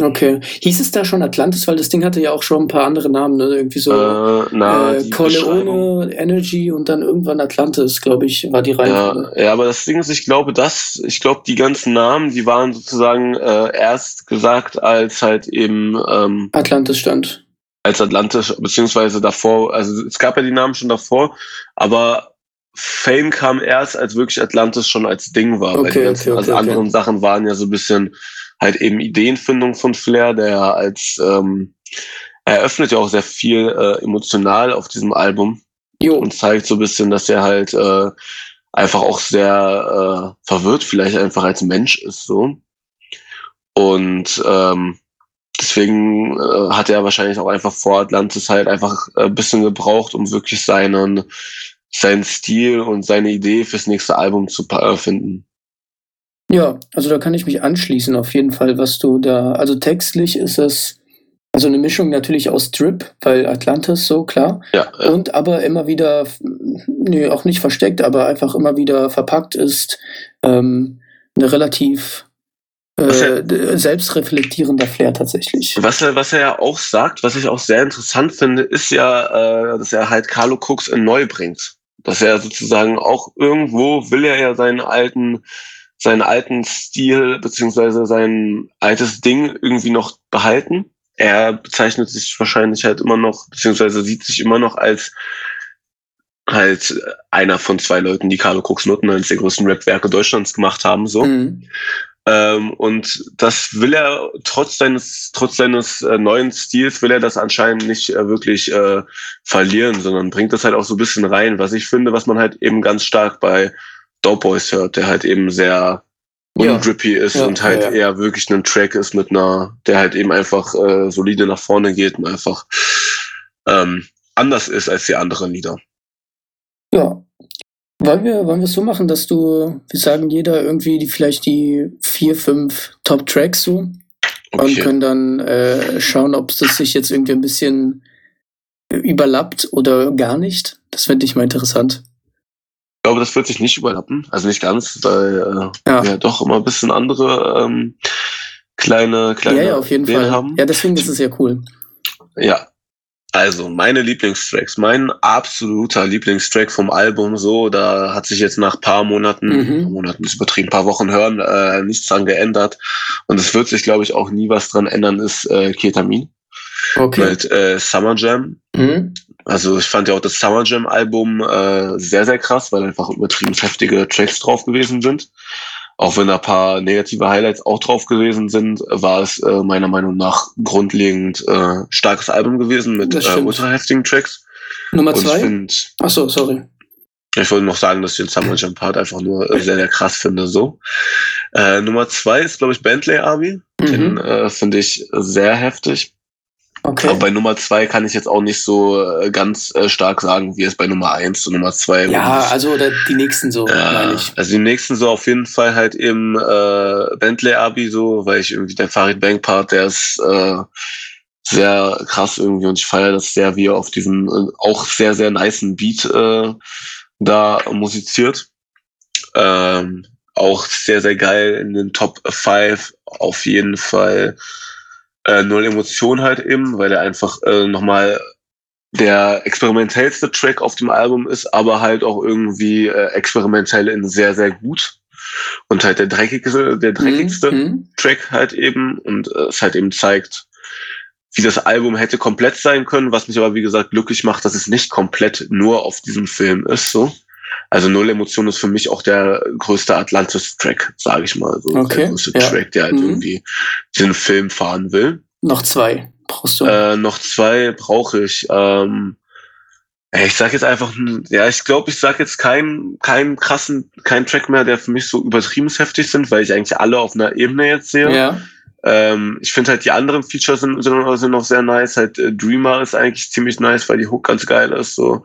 Okay. 0.00 0.40
Hieß 0.42 0.80
es 0.80 0.90
da 0.90 1.04
schon 1.04 1.22
Atlantis, 1.22 1.66
weil 1.66 1.76
das 1.76 1.88
Ding 1.88 2.04
hatte 2.04 2.20
ja 2.20 2.32
auch 2.32 2.42
schon 2.42 2.64
ein 2.64 2.68
paar 2.68 2.84
andere 2.84 3.10
Namen, 3.10 3.36
ne? 3.36 3.44
Irgendwie 3.46 3.78
so 3.78 3.92
äh, 3.92 4.44
na, 4.52 4.94
äh. 4.94 5.10
Corleone, 5.10 6.12
Energy 6.14 6.70
und 6.70 6.88
dann 6.88 7.02
irgendwann 7.02 7.40
Atlantis, 7.40 8.00
glaube 8.00 8.26
ich, 8.26 8.46
war 8.50 8.62
die 8.62 8.72
Reihenfolge. 8.72 9.32
Ja, 9.36 9.44
ja, 9.44 9.52
aber 9.52 9.64
das 9.64 9.84
Ding 9.84 9.98
ist, 9.98 10.08
ich 10.08 10.24
glaube, 10.24 10.52
das, 10.52 11.00
ich 11.04 11.20
glaube, 11.20 11.42
die 11.46 11.54
ganzen 11.54 11.92
Namen, 11.92 12.30
die 12.30 12.46
waren 12.46 12.72
sozusagen 12.72 13.34
äh, 13.34 13.76
erst 13.76 14.26
gesagt 14.26 14.82
als 14.82 15.22
halt 15.22 15.48
eben 15.48 16.00
ähm, 16.08 16.50
Atlantis 16.52 16.98
stand. 16.98 17.44
als 17.82 18.00
Atlantis, 18.00 18.54
beziehungsweise 18.58 19.20
davor, 19.20 19.74
also 19.74 20.06
es 20.06 20.18
gab 20.18 20.36
ja 20.36 20.42
die 20.42 20.50
Namen 20.50 20.74
schon 20.74 20.88
davor, 20.88 21.36
aber 21.74 22.34
Fame 22.74 23.30
kam 23.30 23.60
erst, 23.60 23.96
als 23.96 24.14
wirklich 24.14 24.40
Atlantis 24.40 24.88
schon 24.88 25.04
als 25.04 25.32
Ding 25.32 25.58
war. 25.60 25.74
weil 25.74 25.80
Okay, 25.80 25.98
die 25.98 26.04
ganzen, 26.04 26.28
okay, 26.30 26.38
also 26.38 26.52
okay, 26.52 26.60
anderen 26.60 26.80
okay. 26.82 26.90
Sachen 26.90 27.22
waren 27.22 27.46
ja 27.46 27.54
so 27.54 27.64
ein 27.64 27.70
bisschen 27.70 28.14
halt 28.60 28.76
eben 28.76 29.00
Ideenfindung 29.00 29.74
von 29.74 29.94
Flair, 29.94 30.34
der 30.34 30.50
ja 30.50 30.72
als 30.72 31.18
ähm, 31.22 31.74
er 32.44 32.58
eröffnet 32.58 32.92
ja 32.92 32.98
auch 32.98 33.08
sehr 33.08 33.22
viel 33.22 33.68
äh, 33.68 34.02
emotional 34.02 34.72
auf 34.72 34.88
diesem 34.88 35.12
Album 35.12 35.62
Jo. 36.02 36.16
und 36.16 36.32
zeigt 36.32 36.66
so 36.66 36.76
ein 36.76 36.80
bisschen, 36.80 37.10
dass 37.10 37.28
er 37.28 37.42
halt 37.42 37.74
äh, 37.74 38.10
einfach 38.72 39.00
auch 39.00 39.18
sehr 39.18 40.34
äh, 40.42 40.46
verwirrt 40.46 40.82
vielleicht 40.82 41.16
einfach 41.16 41.44
als 41.44 41.62
Mensch 41.62 41.98
ist 41.98 42.24
so. 42.24 42.56
Und 43.74 44.42
ähm, 44.44 44.98
deswegen 45.60 46.36
äh, 46.38 46.70
hat 46.70 46.88
er 46.88 47.04
wahrscheinlich 47.04 47.38
auch 47.38 47.48
einfach 47.48 47.72
vor 47.72 48.00
Atlantis 48.00 48.48
halt 48.48 48.66
einfach 48.66 49.08
äh, 49.16 49.24
ein 49.24 49.34
bisschen 49.34 49.62
gebraucht, 49.62 50.14
um 50.14 50.30
wirklich 50.30 50.64
seinen 50.64 51.24
seinen 51.90 52.24
Stil 52.24 52.80
und 52.80 53.04
seine 53.04 53.30
Idee 53.30 53.64
fürs 53.64 53.86
nächste 53.86 54.18
Album 54.18 54.48
zu 54.48 54.66
äh, 54.68 54.96
finden. 54.96 55.46
Ja, 56.50 56.78
also 56.94 57.10
da 57.10 57.18
kann 57.18 57.34
ich 57.34 57.46
mich 57.46 57.62
anschließen 57.62 58.16
auf 58.16 58.32
jeden 58.34 58.52
Fall, 58.52 58.78
was 58.78 58.98
du 58.98 59.18
da, 59.18 59.52
also 59.52 59.74
textlich 59.74 60.38
ist 60.38 60.58
es 60.58 60.98
also 61.52 61.66
eine 61.66 61.78
Mischung 61.78 62.10
natürlich 62.10 62.50
aus 62.50 62.70
Drip, 62.70 63.10
weil 63.20 63.46
Atlantis 63.46 64.06
so 64.06 64.24
klar 64.24 64.60
Ja, 64.72 64.90
und 65.10 65.34
aber 65.34 65.62
immer 65.62 65.86
wieder, 65.86 66.26
nee, 66.86 67.26
auch 67.28 67.44
nicht 67.44 67.60
versteckt, 67.60 68.02
aber 68.02 68.26
einfach 68.26 68.54
immer 68.54 68.76
wieder 68.76 69.10
verpackt 69.10 69.54
ist 69.54 69.98
ähm, 70.42 71.00
eine 71.36 71.50
relativ 71.50 72.26
äh, 72.96 73.76
selbstreflektierender 73.76 74.86
Flair 74.86 75.12
tatsächlich. 75.14 75.76
was 75.80 76.02
er 76.02 76.14
was 76.14 76.32
er 76.32 76.40
ja 76.40 76.58
auch 76.58 76.78
sagt, 76.78 77.22
was 77.22 77.36
ich 77.36 77.48
auch 77.48 77.58
sehr 77.58 77.82
interessant 77.82 78.32
finde, 78.34 78.62
ist 78.62 78.90
ja, 78.90 79.26
äh, 79.74 79.78
dass 79.78 79.92
er 79.92 80.10
halt 80.10 80.28
Carlo 80.28 80.56
Cooks 80.56 80.88
in 80.88 81.04
neu 81.04 81.26
bringt. 81.26 81.74
Dass 82.04 82.22
er 82.22 82.38
sozusagen 82.38 82.98
auch 82.98 83.28
irgendwo 83.36 84.10
will 84.10 84.24
er 84.24 84.38
ja 84.38 84.54
seinen 84.54 84.80
alten 84.80 85.42
seinen 85.98 86.22
alten 86.22 86.64
Stil 86.64 87.38
beziehungsweise 87.40 88.06
sein 88.06 88.70
altes 88.80 89.20
Ding 89.20 89.58
irgendwie 89.60 89.90
noch 89.90 90.18
behalten. 90.30 90.86
Er 91.16 91.52
bezeichnet 91.52 92.08
sich 92.08 92.34
wahrscheinlich 92.38 92.84
halt 92.84 93.00
immer 93.00 93.16
noch, 93.16 93.48
beziehungsweise 93.50 94.02
sieht 94.02 94.24
sich 94.24 94.40
immer 94.40 94.58
noch 94.58 94.76
als 94.76 95.12
halt 96.48 96.98
einer 97.30 97.58
von 97.58 97.78
zwei 97.78 98.00
Leuten, 98.00 98.30
die 98.30 98.38
Carlo 98.38 98.60
Cooks 98.60 98.86
Noten 98.86 99.10
eines 99.10 99.28
der 99.28 99.36
größten 99.36 99.66
Rap-Werke 99.66 100.08
Deutschlands 100.08 100.54
gemacht 100.54 100.84
haben, 100.84 101.06
so. 101.06 101.24
Mhm. 101.24 101.68
Ähm, 102.26 102.72
und 102.74 103.24
das 103.36 103.80
will 103.80 103.94
er 103.94 104.30
trotz 104.44 104.76
seines, 104.76 105.30
trotz 105.32 105.56
seines 105.56 106.02
äh, 106.02 106.18
neuen 106.18 106.52
Stils 106.52 107.00
will 107.00 107.10
er 107.10 107.20
das 107.20 107.36
anscheinend 107.36 107.86
nicht 107.86 108.10
äh, 108.10 108.28
wirklich 108.28 108.70
äh, 108.70 109.02
verlieren, 109.44 110.00
sondern 110.00 110.30
bringt 110.30 110.52
das 110.52 110.64
halt 110.64 110.74
auch 110.74 110.84
so 110.84 110.94
ein 110.94 110.98
bisschen 110.98 111.24
rein, 111.24 111.58
was 111.58 111.72
ich 111.72 111.86
finde, 111.86 112.12
was 112.12 112.26
man 112.26 112.38
halt 112.38 112.56
eben 112.60 112.82
ganz 112.82 113.04
stark 113.04 113.40
bei 113.40 113.72
Dope 114.22 114.48
Boys 114.48 114.72
hört, 114.72 114.96
der 114.96 115.06
halt 115.06 115.24
eben 115.24 115.50
sehr 115.50 116.02
undrippy 116.54 117.16
ja. 117.16 117.24
ist 117.24 117.36
ja, 117.36 117.46
und 117.46 117.62
halt 117.62 117.82
ja, 117.82 117.90
eher 117.90 118.18
wirklich 118.18 118.48
ein 118.50 118.64
Track 118.64 118.94
ist 118.94 119.14
mit 119.14 119.30
einer, 119.30 119.76
der 119.86 119.98
halt 119.98 120.14
eben 120.14 120.32
einfach 120.32 120.74
äh, 120.74 121.10
solide 121.10 121.46
nach 121.46 121.58
vorne 121.58 121.94
geht 121.94 122.18
und 122.18 122.26
einfach 122.26 122.66
ähm, 123.68 124.06
anders 124.34 124.68
ist 124.68 124.88
als 124.88 125.06
die 125.06 125.14
anderen 125.14 125.52
Lieder. 125.52 125.76
Ja. 126.92 127.22
Wollen 128.00 128.24
wir, 128.24 128.46
wollen 128.46 128.60
wir 128.60 128.66
es 128.66 128.72
so 128.72 128.82
machen, 128.82 129.08
dass 129.08 129.26
du, 129.26 129.80
wir 129.90 130.00
sagen 130.00 130.30
jeder 130.30 130.62
irgendwie 130.62 130.98
die, 130.98 131.08
vielleicht 131.08 131.46
die 131.46 131.90
vier, 132.00 132.36
fünf 132.36 132.92
Top-Tracks 133.02 133.62
so 133.62 133.90
okay. 134.52 134.64
und 134.64 134.78
können 134.78 135.00
dann 135.00 135.40
äh, 135.40 136.00
schauen, 136.00 136.34
ob 136.34 136.50
es 136.50 136.58
sich 136.58 136.94
jetzt 136.94 137.10
irgendwie 137.10 137.32
ein 137.32 137.40
bisschen 137.40 138.04
überlappt 138.92 139.68
oder 139.72 140.12
gar 140.12 140.38
nicht. 140.38 140.80
Das 140.90 141.04
fände 141.04 141.26
ich 141.26 141.34
mal 141.34 141.42
interessant. 141.42 142.04
Ich 142.98 143.02
glaube, 143.04 143.20
das 143.20 143.34
wird 143.36 143.46
sich 143.46 143.60
nicht 143.60 143.78
überlappen. 143.78 144.26
Also 144.30 144.48
nicht 144.48 144.60
ganz, 144.60 144.98
weil 145.02 145.72
äh, 145.86 145.90
ja. 145.90 146.04
wir 146.04 146.16
doch 146.18 146.42
immer 146.42 146.56
ein 146.56 146.64
bisschen 146.64 146.90
andere 146.90 147.64
ähm, 147.64 147.96
kleine, 148.76 149.34
kleine 149.38 149.58
ja, 149.58 149.68
ja, 149.68 149.76
auf 149.76 149.90
jeden 149.90 150.06
Fall. 150.06 150.30
haben. 150.30 150.56
Ja, 150.58 150.66
deswegen 150.66 150.96
ist 150.96 151.08
es 151.08 151.18
ja 151.18 151.28
cool. 151.38 151.62
Ja, 152.36 152.68
also, 153.32 153.68
meine 153.68 154.00
Lieblingstracks. 154.00 154.78
Mein 154.78 155.10
absoluter 155.20 156.06
Lieblingstrack 156.06 156.72
vom 156.72 156.90
Album, 156.90 157.36
so, 157.36 157.68
da 157.68 158.14
hat 158.14 158.26
sich 158.26 158.40
jetzt 158.40 158.56
nach 158.56 158.80
paar 158.80 159.04
Monaten, 159.04 159.48
mhm. 159.48 159.92
Monaten 159.92 160.24
ist 160.24 160.36
übertrieben, 160.36 160.70
paar 160.70 160.86
Wochen 160.86 161.10
hören, 161.10 161.38
äh, 161.38 161.82
nichts 161.82 162.06
dran 162.06 162.24
geändert. 162.24 162.78
Und 163.26 163.38
es 163.38 163.54
wird 163.54 163.68
sich, 163.68 163.82
glaube 163.82 164.02
ich, 164.02 164.14
auch 164.14 164.30
nie 164.30 164.48
was 164.48 164.70
dran 164.70 164.86
ändern, 164.86 165.20
ist 165.20 165.44
äh, 165.50 165.72
Ketamin. 165.72 166.30
Okay. 166.96 167.30
Mit 167.30 167.50
äh, 167.50 167.78
Summer 167.78 168.14
Jam. 168.16 168.60
Mhm. 168.74 169.12
Also 169.48 169.78
ich 169.78 169.86
fand 169.86 170.08
ja 170.08 170.14
auch 170.14 170.20
das 170.20 170.34
Summer 170.34 170.62
Jam 170.62 170.86
Album 170.86 171.40
äh, 171.40 171.98
sehr, 171.98 172.26
sehr 172.26 172.38
krass, 172.38 172.70
weil 172.70 172.84
einfach 172.84 173.08
übertrieben 173.08 173.54
heftige 173.54 174.06
Tracks 174.06 174.38
drauf 174.40 174.66
gewesen 174.66 175.00
sind. 175.00 175.30
Auch 175.96 176.18
wenn 176.18 176.26
da 176.28 176.34
ein 176.34 176.42
paar 176.42 176.80
negative 176.82 177.26
Highlights 177.26 177.64
auch 177.64 177.80
drauf 177.80 178.04
gewesen 178.04 178.50
sind, 178.50 178.80
war 178.88 179.22
es 179.22 179.38
äh, 179.42 179.62
meiner 179.62 179.88
Meinung 179.88 180.18
nach 180.18 180.48
grundlegend 180.62 181.42
äh, 181.48 181.76
starkes 181.88 182.28
Album 182.28 182.58
gewesen 182.58 182.98
mit 182.98 183.14
äh, 183.14 183.40
ultra 183.40 183.70
heftigen 183.70 184.04
Tracks. 184.04 184.44
Nummer 184.92 185.14
Und 185.14 185.22
zwei? 185.22 185.40
Find, 185.40 185.94
Achso, 186.00 186.28
sorry. 186.28 186.62
Ich 187.34 187.50
wollte 187.50 187.64
noch 187.64 187.76
sagen, 187.76 188.02
dass 188.02 188.12
ich 188.12 188.18
den 188.18 188.28
Summer 188.28 188.54
Jam 188.54 188.74
Part 188.74 188.98
einfach 188.98 189.22
nur 189.22 189.50
äh, 189.50 189.60
sehr, 189.60 189.76
sehr 189.76 189.88
krass 189.88 190.18
finde. 190.18 190.46
So. 190.46 190.78
Äh, 191.54 191.80
Nummer 191.80 192.06
zwei 192.08 192.42
ist, 192.42 192.58
glaube 192.58 192.74
ich, 192.74 192.82
Bentley 192.82 193.16
Army. 193.16 193.60
Mhm. 193.80 193.86
Den 193.86 194.18
äh, 194.18 194.50
finde 194.50 194.78
ich 194.78 195.06
sehr 195.12 195.56
heftig. 195.56 196.12
Okay. 196.82 197.08
Aber 197.08 197.18
bei 197.18 197.30
Nummer 197.30 197.56
zwei 197.56 197.86
kann 197.86 198.06
ich 198.06 198.14
jetzt 198.14 198.28
auch 198.28 198.40
nicht 198.40 198.62
so 198.62 199.02
äh, 199.20 199.30
ganz 199.30 199.74
äh, 199.74 199.88
stark 199.88 200.20
sagen, 200.20 200.56
wie 200.56 200.64
es 200.64 200.74
bei 200.74 200.86
Nummer 200.86 201.12
eins 201.12 201.42
zu 201.42 201.50
Nummer 201.50 201.72
zwei 201.72 202.06
Ja, 202.06 202.40
ist. 202.40 202.52
also 202.52 202.70
oder 202.70 202.90
die 203.08 203.14
nächsten 203.14 203.50
so, 203.50 203.66
ja, 203.68 203.92
meine 203.92 204.14
ich. 204.14 204.32
Also 204.36 204.52
die 204.52 204.58
nächsten 204.58 204.96
so 204.96 205.10
auf 205.10 205.26
jeden 205.26 205.46
Fall 205.46 205.74
halt 205.74 205.94
eben 205.94 206.36
äh, 206.38 207.16
Bentley 207.16 207.54
Abi 207.54 207.88
so, 207.88 208.24
weil 208.26 208.40
ich 208.40 208.52
irgendwie 208.52 208.74
der 208.74 208.88
Farid 208.88 209.20
Bank 209.20 209.42
Part, 209.42 209.72
der 209.72 209.86
ist 209.86 210.20
äh, 210.20 210.58
sehr 211.42 212.04
krass 212.06 212.38
irgendwie 212.38 212.66
und 212.66 212.78
ich 212.78 212.86
feiere 212.86 213.12
das 213.12 213.34
sehr, 213.34 213.56
wie 213.56 213.66
er 213.66 213.76
auf 213.76 213.90
diesem 213.90 214.28
äh, 214.28 214.52
auch 214.58 214.84
sehr, 214.84 215.14
sehr 215.14 215.30
niceen 215.30 215.76
Beat 215.76 216.04
äh, 216.04 216.54
da 217.18 217.60
musiziert. 217.70 218.48
Ähm, 219.34 220.06
auch 220.34 220.64
sehr, 220.66 221.00
sehr 221.00 221.16
geil 221.16 221.54
in 221.54 221.74
den 221.74 221.92
Top 221.92 222.20
5 222.28 222.92
auf 223.04 223.44
jeden 223.44 223.76
Fall 223.76 224.36
äh, 225.28 225.42
null 225.42 225.66
Emotion 225.66 226.22
halt 226.22 226.40
eben, 226.40 226.78
weil 226.78 226.92
er 226.92 227.00
einfach 227.00 227.38
äh, 227.42 227.66
nochmal 227.66 228.20
der 228.92 229.42
experimentellste 229.44 230.30
Track 230.30 230.62
auf 230.62 230.74
dem 230.76 230.88
Album 230.88 231.28
ist, 231.28 231.52
aber 231.52 231.80
halt 231.80 232.02
auch 232.02 232.24
irgendwie 232.24 232.88
äh, 232.88 233.08
experimentell 233.12 233.88
in 233.88 234.08
sehr, 234.08 234.34
sehr 234.34 234.50
gut. 234.50 234.94
Und 235.68 235.84
halt 235.84 235.98
der 235.98 236.06
dreckigste, 236.06 236.78
der 236.78 236.92
dreckigste 236.92 237.52
mhm. 237.52 237.90
Track 237.98 238.30
halt 238.30 238.54
eben. 238.54 238.98
Und 238.98 239.28
äh, 239.36 239.48
es 239.48 239.60
halt 239.60 239.76
eben 239.76 239.92
zeigt, 239.92 240.46
wie 241.34 241.42
das 241.42 241.58
Album 241.58 241.96
hätte 241.96 242.16
komplett 242.16 242.56
sein 242.56 242.86
können, 242.86 243.12
was 243.12 243.28
mich 243.28 243.36
aber, 243.36 243.54
wie 243.54 243.62
gesagt, 243.62 243.90
glücklich 243.90 244.24
macht, 244.24 244.46
dass 244.46 244.54
es 244.54 244.66
nicht 244.66 244.88
komplett 244.88 245.46
nur 245.50 245.84
auf 245.84 246.00
diesem 246.00 246.26
Film 246.26 246.66
ist, 246.66 246.90
so. 246.90 247.12
Also 247.70 247.88
Null 247.88 248.10
Emotion 248.10 248.48
ist 248.48 248.58
für 248.58 248.68
mich 248.68 248.88
auch 248.88 249.02
der 249.02 249.42
größte 249.58 249.96
Atlantis-Track, 249.96 250.94
sage 250.96 251.24
ich 251.24 251.36
mal. 251.36 251.60
So 251.62 251.70
okay. 251.74 251.96
Der 251.96 252.08
größte 252.08 252.32
ja. 252.34 252.40
Track, 252.40 252.72
der 252.72 252.84
halt 252.84 252.94
mhm. 252.94 253.04
irgendwie 253.04 253.44
diesen 253.96 254.14
Film 254.14 254.50
fahren 254.50 254.90
will. 254.92 255.22
Noch 255.42 255.62
zwei 255.62 256.10
brauchst 256.26 256.60
du. 256.60 256.64
Äh, 256.64 256.96
noch 256.96 257.18
zwei 257.18 257.72
brauche 257.72 258.24
ich. 258.24 258.46
Ähm, 258.50 259.16
ich 260.12 260.34
sag 260.34 260.54
jetzt 260.54 260.64
einfach, 260.64 260.92
ja, 261.28 261.48
ich 261.48 261.64
glaube, 261.64 261.90
ich 261.90 262.00
sag 262.00 262.18
jetzt 262.18 262.38
keinen 262.38 262.98
keinen 263.00 263.36
krassen, 263.36 263.90
keinen 264.04 264.24
Track 264.24 264.48
mehr, 264.48 264.64
der 264.64 264.78
für 264.78 264.90
mich 264.90 265.08
so 265.08 265.22
übertrieben 265.22 265.68
heftig 265.68 266.10
sind, 266.10 266.30
weil 266.30 266.42
ich 266.42 266.52
eigentlich 266.52 266.78
alle 266.78 266.98
auf 266.98 267.14
einer 267.14 267.36
Ebene 267.36 267.68
jetzt 267.68 267.90
sehe. 267.90 268.10
Ja. 268.10 268.40
Ähm, 268.84 269.38
ich 269.42 269.52
finde 269.52 269.72
halt 269.72 269.84
die 269.84 269.90
anderen 269.90 270.22
Features 270.22 270.60
sind, 270.60 270.82
sind, 270.82 271.18
sind 271.18 271.30
noch 271.30 271.44
sehr 271.44 271.62
nice. 271.62 271.96
Halt 271.96 272.18
äh, 272.18 272.32
Dreamer 272.32 272.80
ist 272.80 272.94
eigentlich 272.94 273.30
ziemlich 273.30 273.60
nice, 273.60 273.88
weil 273.88 273.98
die 273.98 274.06
Hook 274.06 274.26
ganz 274.26 274.46
geil 274.46 274.72
ist. 274.72 274.94
So 274.94 275.24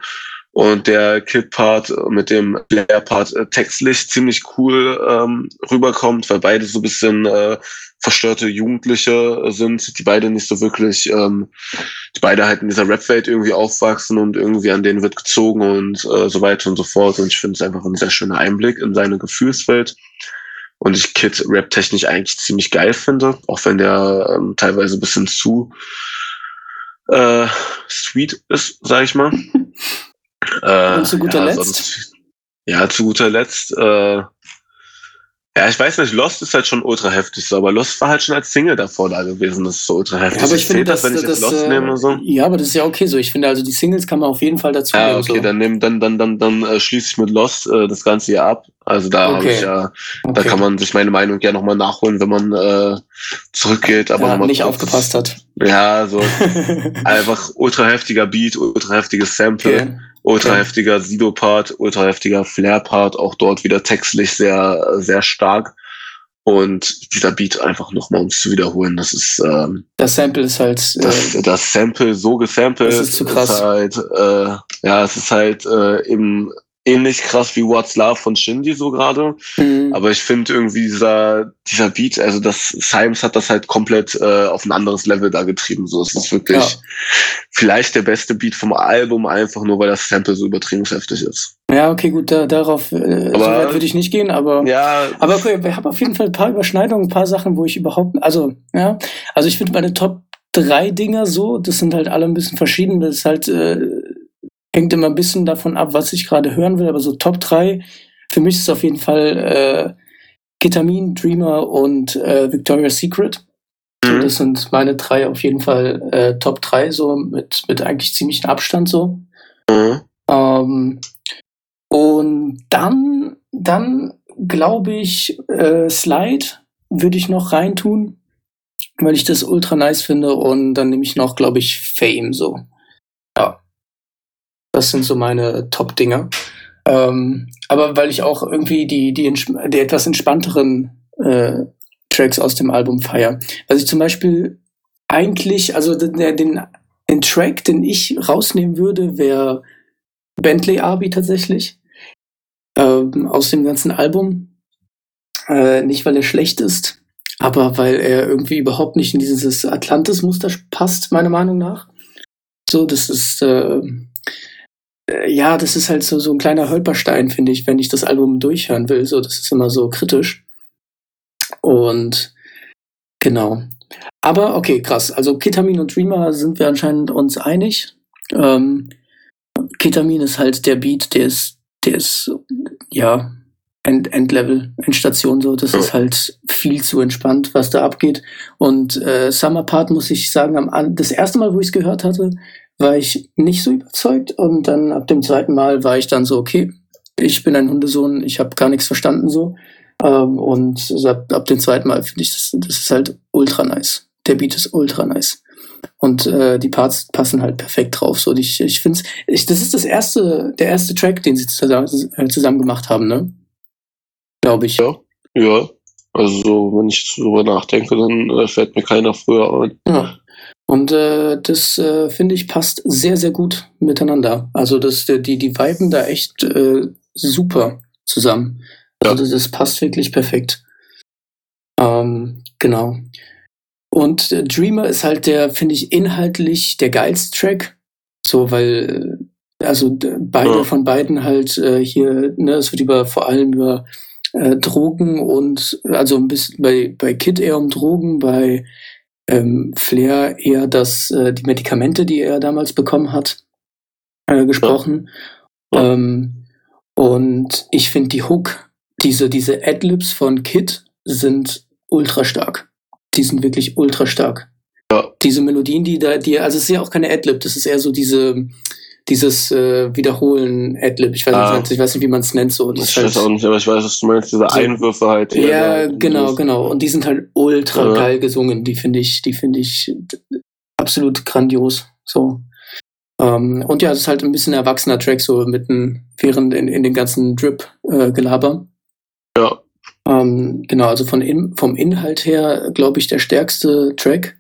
und 0.53 0.85
der 0.85 1.19
Kid-Part 1.21 1.91
mit 2.09 2.29
dem 2.29 2.59
Blair-Part 2.69 3.35
äh, 3.35 3.45
textlich 3.47 4.07
ziemlich 4.07 4.43
cool 4.55 5.03
ähm, 5.09 5.49
rüberkommt, 5.69 6.29
weil 6.29 6.39
beide 6.39 6.65
so 6.65 6.77
ein 6.77 6.83
bisschen 6.83 7.25
äh, 7.25 7.57
verstörte 7.99 8.47
Jugendliche 8.47 9.41
sind, 9.47 9.97
die 9.97 10.03
beide 10.03 10.29
nicht 10.29 10.47
so 10.47 10.61
wirklich, 10.61 11.09
ähm, 11.09 11.49
die 12.15 12.19
beide 12.19 12.45
halt 12.45 12.61
in 12.61 12.69
dieser 12.69 12.87
Rap-Welt 12.87 13.27
irgendwie 13.27 13.53
aufwachsen 13.53 14.19
und 14.19 14.35
irgendwie 14.35 14.69
an 14.69 14.83
denen 14.83 15.01
wird 15.01 15.15
gezogen 15.15 15.61
und 15.61 16.05
äh, 16.05 16.29
so 16.29 16.41
weiter 16.41 16.69
und 16.69 16.75
so 16.75 16.83
fort. 16.83 17.17
Und 17.17 17.27
ich 17.27 17.39
finde 17.39 17.55
es 17.55 17.61
einfach 17.61 17.83
ein 17.83 17.95
sehr 17.95 18.11
schöner 18.11 18.37
Einblick 18.37 18.77
in 18.77 18.93
seine 18.93 19.17
Gefühlswelt. 19.17 19.95
Und 20.77 20.95
ich 20.95 21.15
Kid 21.15 21.43
rap-technisch 21.47 22.05
eigentlich 22.05 22.37
ziemlich 22.37 22.69
geil 22.69 22.93
finde, 22.93 23.39
auch 23.47 23.65
wenn 23.65 23.79
der 23.79 24.35
ähm, 24.35 24.53
teilweise 24.55 24.97
ein 24.97 24.99
bisschen 24.99 25.25
zu 25.25 25.71
äh, 27.07 27.47
sweet 27.89 28.39
ist, 28.49 28.77
sag 28.81 29.05
ich 29.05 29.15
mal. 29.15 29.31
Äh, 30.61 30.97
Und 30.97 31.07
zu 31.07 31.17
guter 31.19 31.39
ja, 31.39 31.45
Letzt? 31.45 31.63
Sonst, 31.63 32.13
ja, 32.65 32.89
zu 32.89 33.03
guter 33.03 33.29
Letzt, 33.29 33.75
äh, 33.77 34.21
ja, 35.55 35.69
ich 35.69 35.79
weiß 35.79 35.99
nicht, 35.99 36.13
Lost 36.13 36.41
ist 36.41 36.55
halt 36.55 36.65
schon 36.65 36.81
ultra 36.81 37.11
heftig, 37.11 37.47
so, 37.47 37.57
aber 37.57 37.71
Lost 37.71 38.01
war 38.01 38.09
halt 38.09 38.23
schon 38.23 38.33
als 38.33 38.51
Single 38.51 38.75
davor 38.75 39.09
da 39.09 39.21
gewesen, 39.21 39.63
das 39.63 39.75
ist 39.75 39.85
so 39.85 39.97
ultra 39.97 40.17
heftig. 40.17 40.41
Ja, 40.41 40.47
aber 40.47 40.55
ich 40.55 40.65
finde, 40.65 40.83
das, 40.83 41.03
wenn 41.03 41.15
ich 41.15 41.21
das, 41.21 41.41
Lost 41.41 41.65
äh, 41.65 41.69
nehme 41.69 41.95
so. 41.95 42.17
Ja, 42.23 42.47
aber 42.47 42.57
das 42.57 42.69
ist 42.69 42.73
ja 42.73 42.83
okay 42.85 43.05
so. 43.05 43.17
Ich 43.17 43.31
finde 43.31 43.49
also 43.49 43.63
die 43.63 43.71
Singles 43.71 44.07
kann 44.07 44.17
man 44.17 44.31
auf 44.31 44.41
jeden 44.41 44.57
Fall 44.57 44.71
dazu 44.71 44.97
Ja, 44.97 45.15
okay, 45.15 45.35
so. 45.35 45.41
dann 45.41 45.59
nehm, 45.59 45.79
dann 45.79 45.99
dann 45.99 46.17
dann 46.17 46.39
dann 46.39 46.63
äh, 46.63 46.79
schließe 46.79 47.11
ich 47.11 47.17
mit 47.19 47.29
Lost 47.29 47.67
äh, 47.67 47.87
das 47.87 48.03
ganze 48.03 48.31
hier 48.31 48.43
ab. 48.43 48.65
Also 48.83 49.09
da 49.09 49.27
okay. 49.27 49.35
habe 49.35 49.51
ich 49.51 49.61
ja, 49.61 49.91
okay. 50.23 50.33
da 50.33 50.41
kann 50.41 50.59
man 50.59 50.79
sich 50.79 50.95
meine 50.95 51.11
Meinung 51.11 51.39
ja 51.39 51.51
nochmal 51.51 51.75
nachholen, 51.75 52.19
wenn 52.19 52.29
man 52.29 52.51
äh, 52.51 52.99
zurückgeht, 53.51 54.09
aber 54.09 54.29
ja, 54.29 54.37
nicht 54.37 54.63
kurz, 54.63 54.73
aufgepasst 54.73 55.13
hat. 55.13 55.37
Ja, 55.63 56.07
so 56.07 56.19
einfach 57.05 57.51
ultra 57.53 57.85
heftiger 57.85 58.25
Beat, 58.25 58.57
ultra 58.57 58.95
heftiges 58.95 59.37
Sample. 59.37 59.75
Okay 59.75 59.97
ultra 60.23 60.55
heftiger 60.55 60.99
Sido-Part, 60.99 61.75
ultra 61.77 62.05
heftiger 62.05 62.43
Flair-Part, 62.43 63.17
auch 63.17 63.35
dort 63.35 63.63
wieder 63.63 63.83
textlich 63.83 64.31
sehr, 64.31 64.81
sehr 64.97 65.21
stark. 65.21 65.75
Und 66.45 67.13
dieser 67.13 67.31
Beat 67.31 67.61
einfach 67.61 67.93
nochmal, 67.93 68.19
um 68.21 68.27
es 68.27 68.41
zu 68.41 68.51
wiederholen, 68.51 68.97
das 68.97 69.13
ist. 69.13 69.41
Ähm, 69.45 69.85
das 69.95 70.15
Sample 70.15 70.43
ist 70.43 70.59
halt. 70.59 70.79
Äh, 70.97 71.03
das, 71.03 71.37
das 71.41 71.71
Sample 71.71 72.13
so 72.13 72.35
gesampelt. 72.35 72.91
Das 72.91 72.99
ist 72.99 73.13
zu 73.13 73.23
krass. 73.23 73.49
Ist 73.49 73.61
halt, 73.61 73.95
äh, 73.95 74.57
ja, 74.85 75.03
es 75.05 75.15
ist 75.15 75.31
halt 75.31 75.65
äh, 75.65 76.05
eben 76.05 76.51
ähnlich 76.85 77.19
krass 77.19 77.55
wie 77.55 77.63
What's 77.63 77.95
Love 77.95 78.17
von 78.17 78.35
Shindy 78.35 78.73
so 78.73 78.91
gerade. 78.91 79.35
Mhm. 79.57 79.93
Aber 79.93 80.11
ich 80.11 80.21
finde 80.21 80.53
irgendwie 80.53 80.81
dieser, 80.81 81.53
dieser 81.67 81.89
Beat, 81.89 82.19
also 82.19 82.39
das 82.39 82.69
Symes 82.69 83.23
hat 83.23 83.35
das 83.35 83.49
halt 83.49 83.67
komplett 83.67 84.15
äh, 84.15 84.45
auf 84.45 84.65
ein 84.65 84.71
anderes 84.71 85.05
Level 85.05 85.29
da 85.29 85.43
getrieben. 85.43 85.87
So, 85.87 86.01
es 86.01 86.13
ist 86.13 86.31
wirklich 86.31 86.57
ja. 86.57 86.79
vielleicht 87.51 87.95
der 87.95 88.01
beste 88.01 88.35
Beat 88.35 88.55
vom 88.55 88.73
Album, 88.73 89.25
einfach 89.25 89.63
nur 89.63 89.79
weil 89.79 89.89
das 89.89 90.07
Sample 90.07 90.35
so 90.35 90.45
übertrieben 90.45 90.85
heftig 90.85 91.23
ist. 91.23 91.55
Ja, 91.71 91.91
okay, 91.91 92.09
gut, 92.09 92.29
da, 92.29 92.45
darauf 92.45 92.91
äh, 92.91 93.29
aber, 93.33 93.39
so 93.39 93.51
weit 93.51 93.73
würde 93.73 93.85
ich 93.85 93.93
nicht 93.93 94.11
gehen, 94.11 94.29
aber 94.29 94.63
ja, 94.67 95.07
aber 95.19 95.37
okay, 95.37 95.63
wir 95.63 95.75
haben 95.75 95.85
auf 95.85 95.99
jeden 95.99 96.13
Fall 96.13 96.27
ein 96.27 96.31
paar 96.31 96.49
Überschneidungen, 96.49 97.05
ein 97.05 97.09
paar 97.09 97.25
Sachen, 97.25 97.55
wo 97.55 97.65
ich 97.65 97.77
überhaupt, 97.77 98.21
also 98.21 98.53
ja, 98.73 98.99
also 99.33 99.47
ich 99.47 99.57
finde 99.57 99.73
meine 99.73 99.93
Top 99.93 100.21
drei 100.53 100.91
Dinger 100.91 101.25
so, 101.25 101.57
das 101.57 101.79
sind 101.79 101.93
halt 101.93 102.07
alle 102.07 102.25
ein 102.25 102.33
bisschen 102.33 102.57
verschieden. 102.57 103.01
Das 103.01 103.15
ist 103.15 103.25
halt 103.25 103.47
äh, 103.47 103.92
hängt 104.73 104.93
immer 104.93 105.07
ein 105.07 105.15
bisschen 105.15 105.45
davon 105.45 105.77
ab, 105.77 105.93
was 105.93 106.13
ich 106.13 106.27
gerade 106.27 106.55
hören 106.55 106.79
will, 106.79 106.87
aber 106.87 106.99
so 106.99 107.15
Top 107.15 107.39
3, 107.39 107.83
für 108.31 108.41
mich 108.41 108.55
ist 108.55 108.69
auf 108.69 108.83
jeden 108.83 108.97
Fall 108.97 109.37
äh, 109.37 109.93
Ketamin, 110.59 111.13
Dreamer 111.13 111.69
und 111.69 112.15
äh, 112.15 112.51
Victoria's 112.51 112.97
Secret. 112.97 113.45
Mhm. 114.03 114.21
Das 114.21 114.37
sind 114.37 114.71
meine 114.71 114.95
drei 114.95 115.27
auf 115.27 115.43
jeden 115.43 115.59
Fall 115.59 116.01
äh, 116.11 116.39
Top 116.39 116.61
3, 116.61 116.91
so 116.91 117.15
mit, 117.15 117.63
mit 117.67 117.81
eigentlich 117.81 118.13
ziemlichem 118.13 118.49
Abstand 118.49 118.89
so. 118.89 119.19
Mhm. 119.69 120.01
Ähm, 120.29 120.99
und 121.89 122.65
dann, 122.69 123.37
dann 123.51 124.13
glaube 124.47 124.93
ich, 124.95 125.37
äh, 125.49 125.89
Slide 125.89 126.45
würde 126.89 127.17
ich 127.17 127.29
noch 127.29 127.51
reintun, 127.51 128.19
weil 128.97 129.13
ich 129.13 129.23
das 129.23 129.43
ultra 129.43 129.75
nice 129.75 130.01
finde. 130.01 130.33
Und 130.33 130.73
dann 130.73 130.89
nehme 130.89 131.03
ich 131.03 131.15
noch, 131.15 131.35
glaube 131.35 131.59
ich, 131.59 131.81
Fame 131.81 132.33
so. 132.33 132.59
Ja. 133.37 133.62
Das 134.73 134.89
sind 134.89 135.05
so 135.05 135.15
meine 135.15 135.69
Top-Dinger. 135.69 136.29
Ähm, 136.85 137.47
aber 137.69 137.95
weil 137.95 138.09
ich 138.09 138.23
auch 138.23 138.43
irgendwie 138.43 138.87
die, 138.87 139.13
die, 139.13 139.31
die 139.31 139.79
etwas 139.79 140.05
entspannteren 140.05 140.91
äh, 141.17 141.59
Tracks 142.09 142.39
aus 142.39 142.55
dem 142.55 142.71
Album 142.71 143.01
feiere. 143.01 143.39
Was 143.67 143.77
ich 143.79 143.87
zum 143.87 143.99
Beispiel 143.99 144.59
eigentlich, 145.07 145.75
also 145.75 145.95
den, 145.95 146.35
den, 146.35 146.59
den 147.09 147.21
Track, 147.21 147.63
den 147.63 147.83
ich 147.83 148.17
rausnehmen 148.27 148.77
würde, 148.77 149.17
wäre 149.17 149.63
Bentley 150.35 150.79
Arby 150.79 151.09
tatsächlich. 151.09 151.79
Ähm, 152.75 153.27
aus 153.27 153.51
dem 153.51 153.63
ganzen 153.63 153.91
Album. 153.91 154.57
Äh, 155.47 155.83
nicht, 155.83 156.05
weil 156.05 156.15
er 156.15 156.23
schlecht 156.23 156.61
ist, 156.61 157.01
aber 157.37 157.77
weil 157.77 157.95
er 157.95 158.27
irgendwie 158.27 158.57
überhaupt 158.57 158.95
nicht 158.95 159.13
in 159.13 159.19
dieses 159.19 159.65
Atlantis-Muster 159.65 160.49
passt, 160.71 161.11
meiner 161.11 161.29
Meinung 161.29 161.57
nach. 161.57 161.89
So, 162.69 162.85
das 162.85 163.09
ist, 163.09 163.41
äh, 163.41 163.81
ja, 165.27 165.57
das 165.57 165.75
ist 165.75 165.89
halt 165.89 166.03
so, 166.03 166.19
so 166.19 166.33
ein 166.33 166.37
kleiner 166.37 166.69
Holperstein, 166.69 167.29
finde 167.29 167.51
ich, 167.51 167.67
wenn 167.67 167.79
ich 167.79 167.89
das 167.89 168.03
Album 168.03 168.39
durchhören 168.39 168.89
will. 168.89 169.05
So, 169.05 169.21
das 169.21 169.39
ist 169.39 169.51
immer 169.51 169.69
so 169.69 169.89
kritisch. 169.89 170.45
Und 171.61 172.33
genau. 173.19 173.63
Aber 174.21 174.55
okay, 174.55 174.81
krass. 174.81 175.11
Also 175.11 175.37
Ketamin 175.37 175.79
und 175.79 175.95
Dreamer 175.95 176.33
sind 176.33 176.59
wir 176.59 176.67
anscheinend 176.67 177.11
uns 177.11 177.37
einig. 177.37 177.95
Ähm, 178.33 178.89
Ketamin 179.79 180.21
ist 180.21 180.39
halt 180.39 180.65
der 180.65 180.75
Beat, 180.75 181.13
der 181.13 181.25
ist, 181.25 181.57
der 181.85 181.95
ist, 181.95 182.31
ja, 182.91 183.31
End, 183.85 184.13
Endlevel, 184.13 184.73
Endstation 184.77 185.41
so. 185.41 185.57
Das 185.57 185.73
ist 185.73 185.93
halt 185.93 186.39
viel 186.47 186.81
zu 186.81 187.01
entspannt, 187.01 187.53
was 187.53 187.69
da 187.69 187.83
abgeht. 187.83 188.23
Und 188.57 188.95
äh, 189.01 189.29
Summer 189.29 189.63
Part 189.63 189.89
muss 189.89 190.09
ich 190.09 190.31
sagen, 190.31 190.57
am, 190.57 190.95
das 190.95 191.11
erste 191.11 191.37
Mal, 191.37 191.53
wo 191.53 191.59
ich 191.59 191.67
es 191.67 191.73
gehört 191.73 192.05
hatte, 192.05 192.29
war 192.77 192.97
ich 192.97 193.29
nicht 193.35 193.63
so 193.63 193.71
überzeugt. 193.71 194.31
Und 194.31 194.67
dann 194.67 194.91
ab 194.91 195.07
dem 195.07 195.21
zweiten 195.21 195.53
Mal 195.53 195.83
war 195.83 195.97
ich 195.97 196.07
dann 196.07 196.25
so, 196.25 196.37
okay, 196.37 196.71
ich 197.19 197.43
bin 197.43 197.55
ein 197.55 197.69
Hundesohn, 197.69 198.23
ich 198.23 198.39
habe 198.39 198.55
gar 198.55 198.69
nichts 198.69 198.87
verstanden 198.87 199.29
so. 199.29 199.55
Ähm, 200.03 200.37
und 200.39 200.93
ab, 201.05 201.31
ab 201.31 201.45
dem 201.45 201.59
zweiten 201.59 201.87
Mal 201.87 202.03
finde 202.03 202.23
ich, 202.23 202.31
das, 202.31 202.51
das 202.53 202.79
ist 202.79 202.91
halt 202.91 203.19
ultra 203.31 203.63
nice. 203.63 204.09
Der 204.27 204.35
Beat 204.35 204.55
ist 204.55 204.73
ultra 204.73 205.05
nice. 205.05 205.43
Und 205.97 206.25
äh, 206.25 206.59
die 206.59 206.69
Parts 206.69 207.07
passen 207.11 207.41
halt 207.41 207.57
perfekt 207.57 207.99
drauf. 207.99 208.19
So, 208.19 208.35
ich, 208.35 208.59
ich 208.61 208.81
finde 208.81 208.99
ich, 209.27 209.45
das 209.45 209.61
ist 209.61 209.73
das 209.73 209.85
erste, 209.85 210.53
der 210.57 210.67
erste 210.67 210.95
Track, 210.95 211.23
den 211.23 211.35
sie 211.35 211.45
zusammen, 211.45 211.87
äh, 212.15 212.27
zusammen 212.27 212.59
gemacht 212.59 212.89
haben, 212.89 213.07
ne? 213.07 213.33
Glaube 214.41 214.65
ich. 214.65 214.77
Ja, 214.77 214.95
ja. 215.35 215.69
Also, 216.13 216.71
wenn 216.75 216.89
ich 216.89 217.15
darüber 217.17 217.43
nachdenke, 217.43 217.95
dann 217.95 218.29
äh, 218.29 218.47
fällt 218.47 218.75
mir 218.75 218.83
keiner 218.83 219.13
früher 219.13 219.51
ein. 219.61 219.79
Ja. 219.87 220.17
Und 220.65 220.91
äh, 220.91 221.39
das 221.41 221.77
äh, 221.77 222.09
finde 222.09 222.35
ich 222.35 222.47
passt 222.47 222.81
sehr, 222.85 223.17
sehr 223.17 223.31
gut 223.31 223.69
miteinander. 223.79 224.49
Also 224.53 224.79
das, 224.79 225.05
die, 225.05 225.37
die 225.37 225.57
Viben 225.57 225.91
da 225.91 226.05
echt 226.05 226.43
äh, 226.43 226.87
super 227.13 227.81
zusammen. 228.05 228.63
Also 228.99 229.15
ja. 229.15 229.21
das, 229.21 229.29
das, 229.29 229.51
passt 229.51 229.81
wirklich 229.81 230.11
perfekt. 230.11 230.63
Ähm, 231.79 232.43
genau. 232.59 232.97
Und 233.89 234.31
äh, 234.31 234.43
Dreamer 234.43 234.87
ist 234.87 235.03
halt 235.03 235.27
der, 235.27 235.49
finde 235.49 235.75
ich, 235.75 235.91
inhaltlich 235.91 236.77
der 236.77 236.89
geilste 236.89 237.37
Track. 237.37 237.77
So, 238.25 238.49
weil, 238.49 239.27
äh, 239.59 239.65
also 239.65 239.97
beide 240.19 240.49
ja. 240.49 240.63
von 240.63 240.83
beiden 240.83 241.23
halt 241.23 241.57
äh, 241.57 241.83
hier, 241.83 242.33
ne, 242.37 242.53
es 242.53 242.71
wird 242.71 242.81
über 242.81 243.05
vor 243.05 243.27
allem 243.27 243.53
über 243.53 243.85
äh, 244.33 244.55
Drogen 244.55 245.19
und 245.19 245.79
also 245.83 246.17
ein 246.17 246.27
bisschen 246.27 246.61
bei, 246.61 246.95
bei 246.97 247.13
Kid 247.13 247.39
eher 247.39 247.57
um 247.57 247.69
Drogen, 247.69 248.19
bei 248.19 248.65
ähm, 249.27 249.73
Flair 249.75 250.37
eher 250.39 250.67
das, 250.67 251.11
äh, 251.11 251.33
die 251.33 251.43
Medikamente, 251.43 252.05
die 252.05 252.21
er 252.21 252.39
damals 252.39 252.73
bekommen 252.73 253.11
hat, 253.11 253.43
äh, 254.27 254.45
gesprochen. 254.45 255.09
Ja. 255.73 255.93
Ähm, 255.93 256.45
und 256.95 257.67
ich 257.71 257.89
finde 257.89 258.09
die 258.09 258.23
Hook, 258.23 258.69
diese, 259.01 259.29
diese 259.29 259.65
Adlibs 259.65 260.11
von 260.13 260.43
Kid 260.43 260.85
sind 261.05 261.65
ultra 261.87 262.23
stark. 262.23 262.69
Die 263.15 263.23
sind 263.23 263.43
wirklich 263.43 263.77
ultra 263.77 264.05
stark. 264.05 264.49
Ja. 264.91 265.11
Diese 265.21 265.41
Melodien, 265.41 265.83
die 265.83 265.99
da, 265.99 266.17
die, 266.17 266.39
also 266.39 266.57
es 266.57 266.63
ist 266.63 266.69
ja 266.69 266.81
auch 266.81 266.89
keine 266.89 267.09
Adlib, 267.09 267.39
das 267.39 267.55
ist 267.55 267.65
eher 267.65 267.79
so 267.79 267.91
diese, 267.91 268.47
dieses 269.09 269.51
äh, 269.51 269.95
Wiederholen 269.95 270.77
Adlib. 270.81 271.15
Ich 271.15 271.25
weiß, 271.25 271.33
ah. 271.33 271.57
nicht, 271.57 271.71
ich 271.71 271.79
weiß 271.79 271.95
nicht, 271.95 272.03
wie 272.03 272.07
man 272.07 272.21
es 272.21 272.33
nennt. 272.33 272.53
So. 272.53 272.71
Das 272.71 272.89
ich 272.89 272.97
halt, 272.97 273.07
weiß 273.07 273.17
auch 273.17 273.29
nicht, 273.29 273.43
aber 273.43 273.57
ich 273.57 273.67
weiß, 273.67 273.83
was 273.83 273.99
du 273.99 274.07
meinst, 274.07 274.31
diese 274.31 274.47
so, 274.49 274.55
Einwürfe 274.55 275.07
halt. 275.07 275.35
Ja, 275.35 275.87
genau, 275.87 276.35
genau. 276.35 276.69
Und 276.69 276.81
die 276.81 276.87
sind 276.87 277.05
halt 277.05 277.29
ultra 277.33 277.87
ja. 277.87 277.93
geil 277.93 278.19
gesungen. 278.19 278.63
Die 278.63 278.75
finde 278.75 278.99
ich, 278.99 279.21
die 279.21 279.33
finde 279.33 279.59
ich 279.59 279.93
absolut 280.77 281.25
grandios. 281.25 281.85
So. 282.05 282.39
Ähm, 283.21 283.63
und 283.67 283.81
ja, 283.81 283.91
es 283.91 283.99
ist 283.99 284.07
halt 284.07 284.23
ein 284.23 284.31
bisschen 284.31 284.53
erwachsener 284.53 284.99
Track, 284.99 285.21
so 285.21 285.45
mitten 285.45 286.05
während 286.17 286.53
in, 286.53 286.67
in 286.67 286.83
den 286.83 286.93
ganzen 286.93 287.35
Drip-Gelaber. 287.35 288.67
Äh, 289.37 289.41
ja. 289.41 289.59
Ähm, 290.07 290.63
genau, 290.67 290.87
also 290.87 291.05
von 291.05 291.21
in, 291.21 291.55
vom 291.55 291.75
Inhalt 291.75 292.25
her, 292.25 292.71
glaube 292.73 292.99
ich, 292.99 293.07
der 293.07 293.19
stärkste 293.19 293.95
Track. 293.95 294.37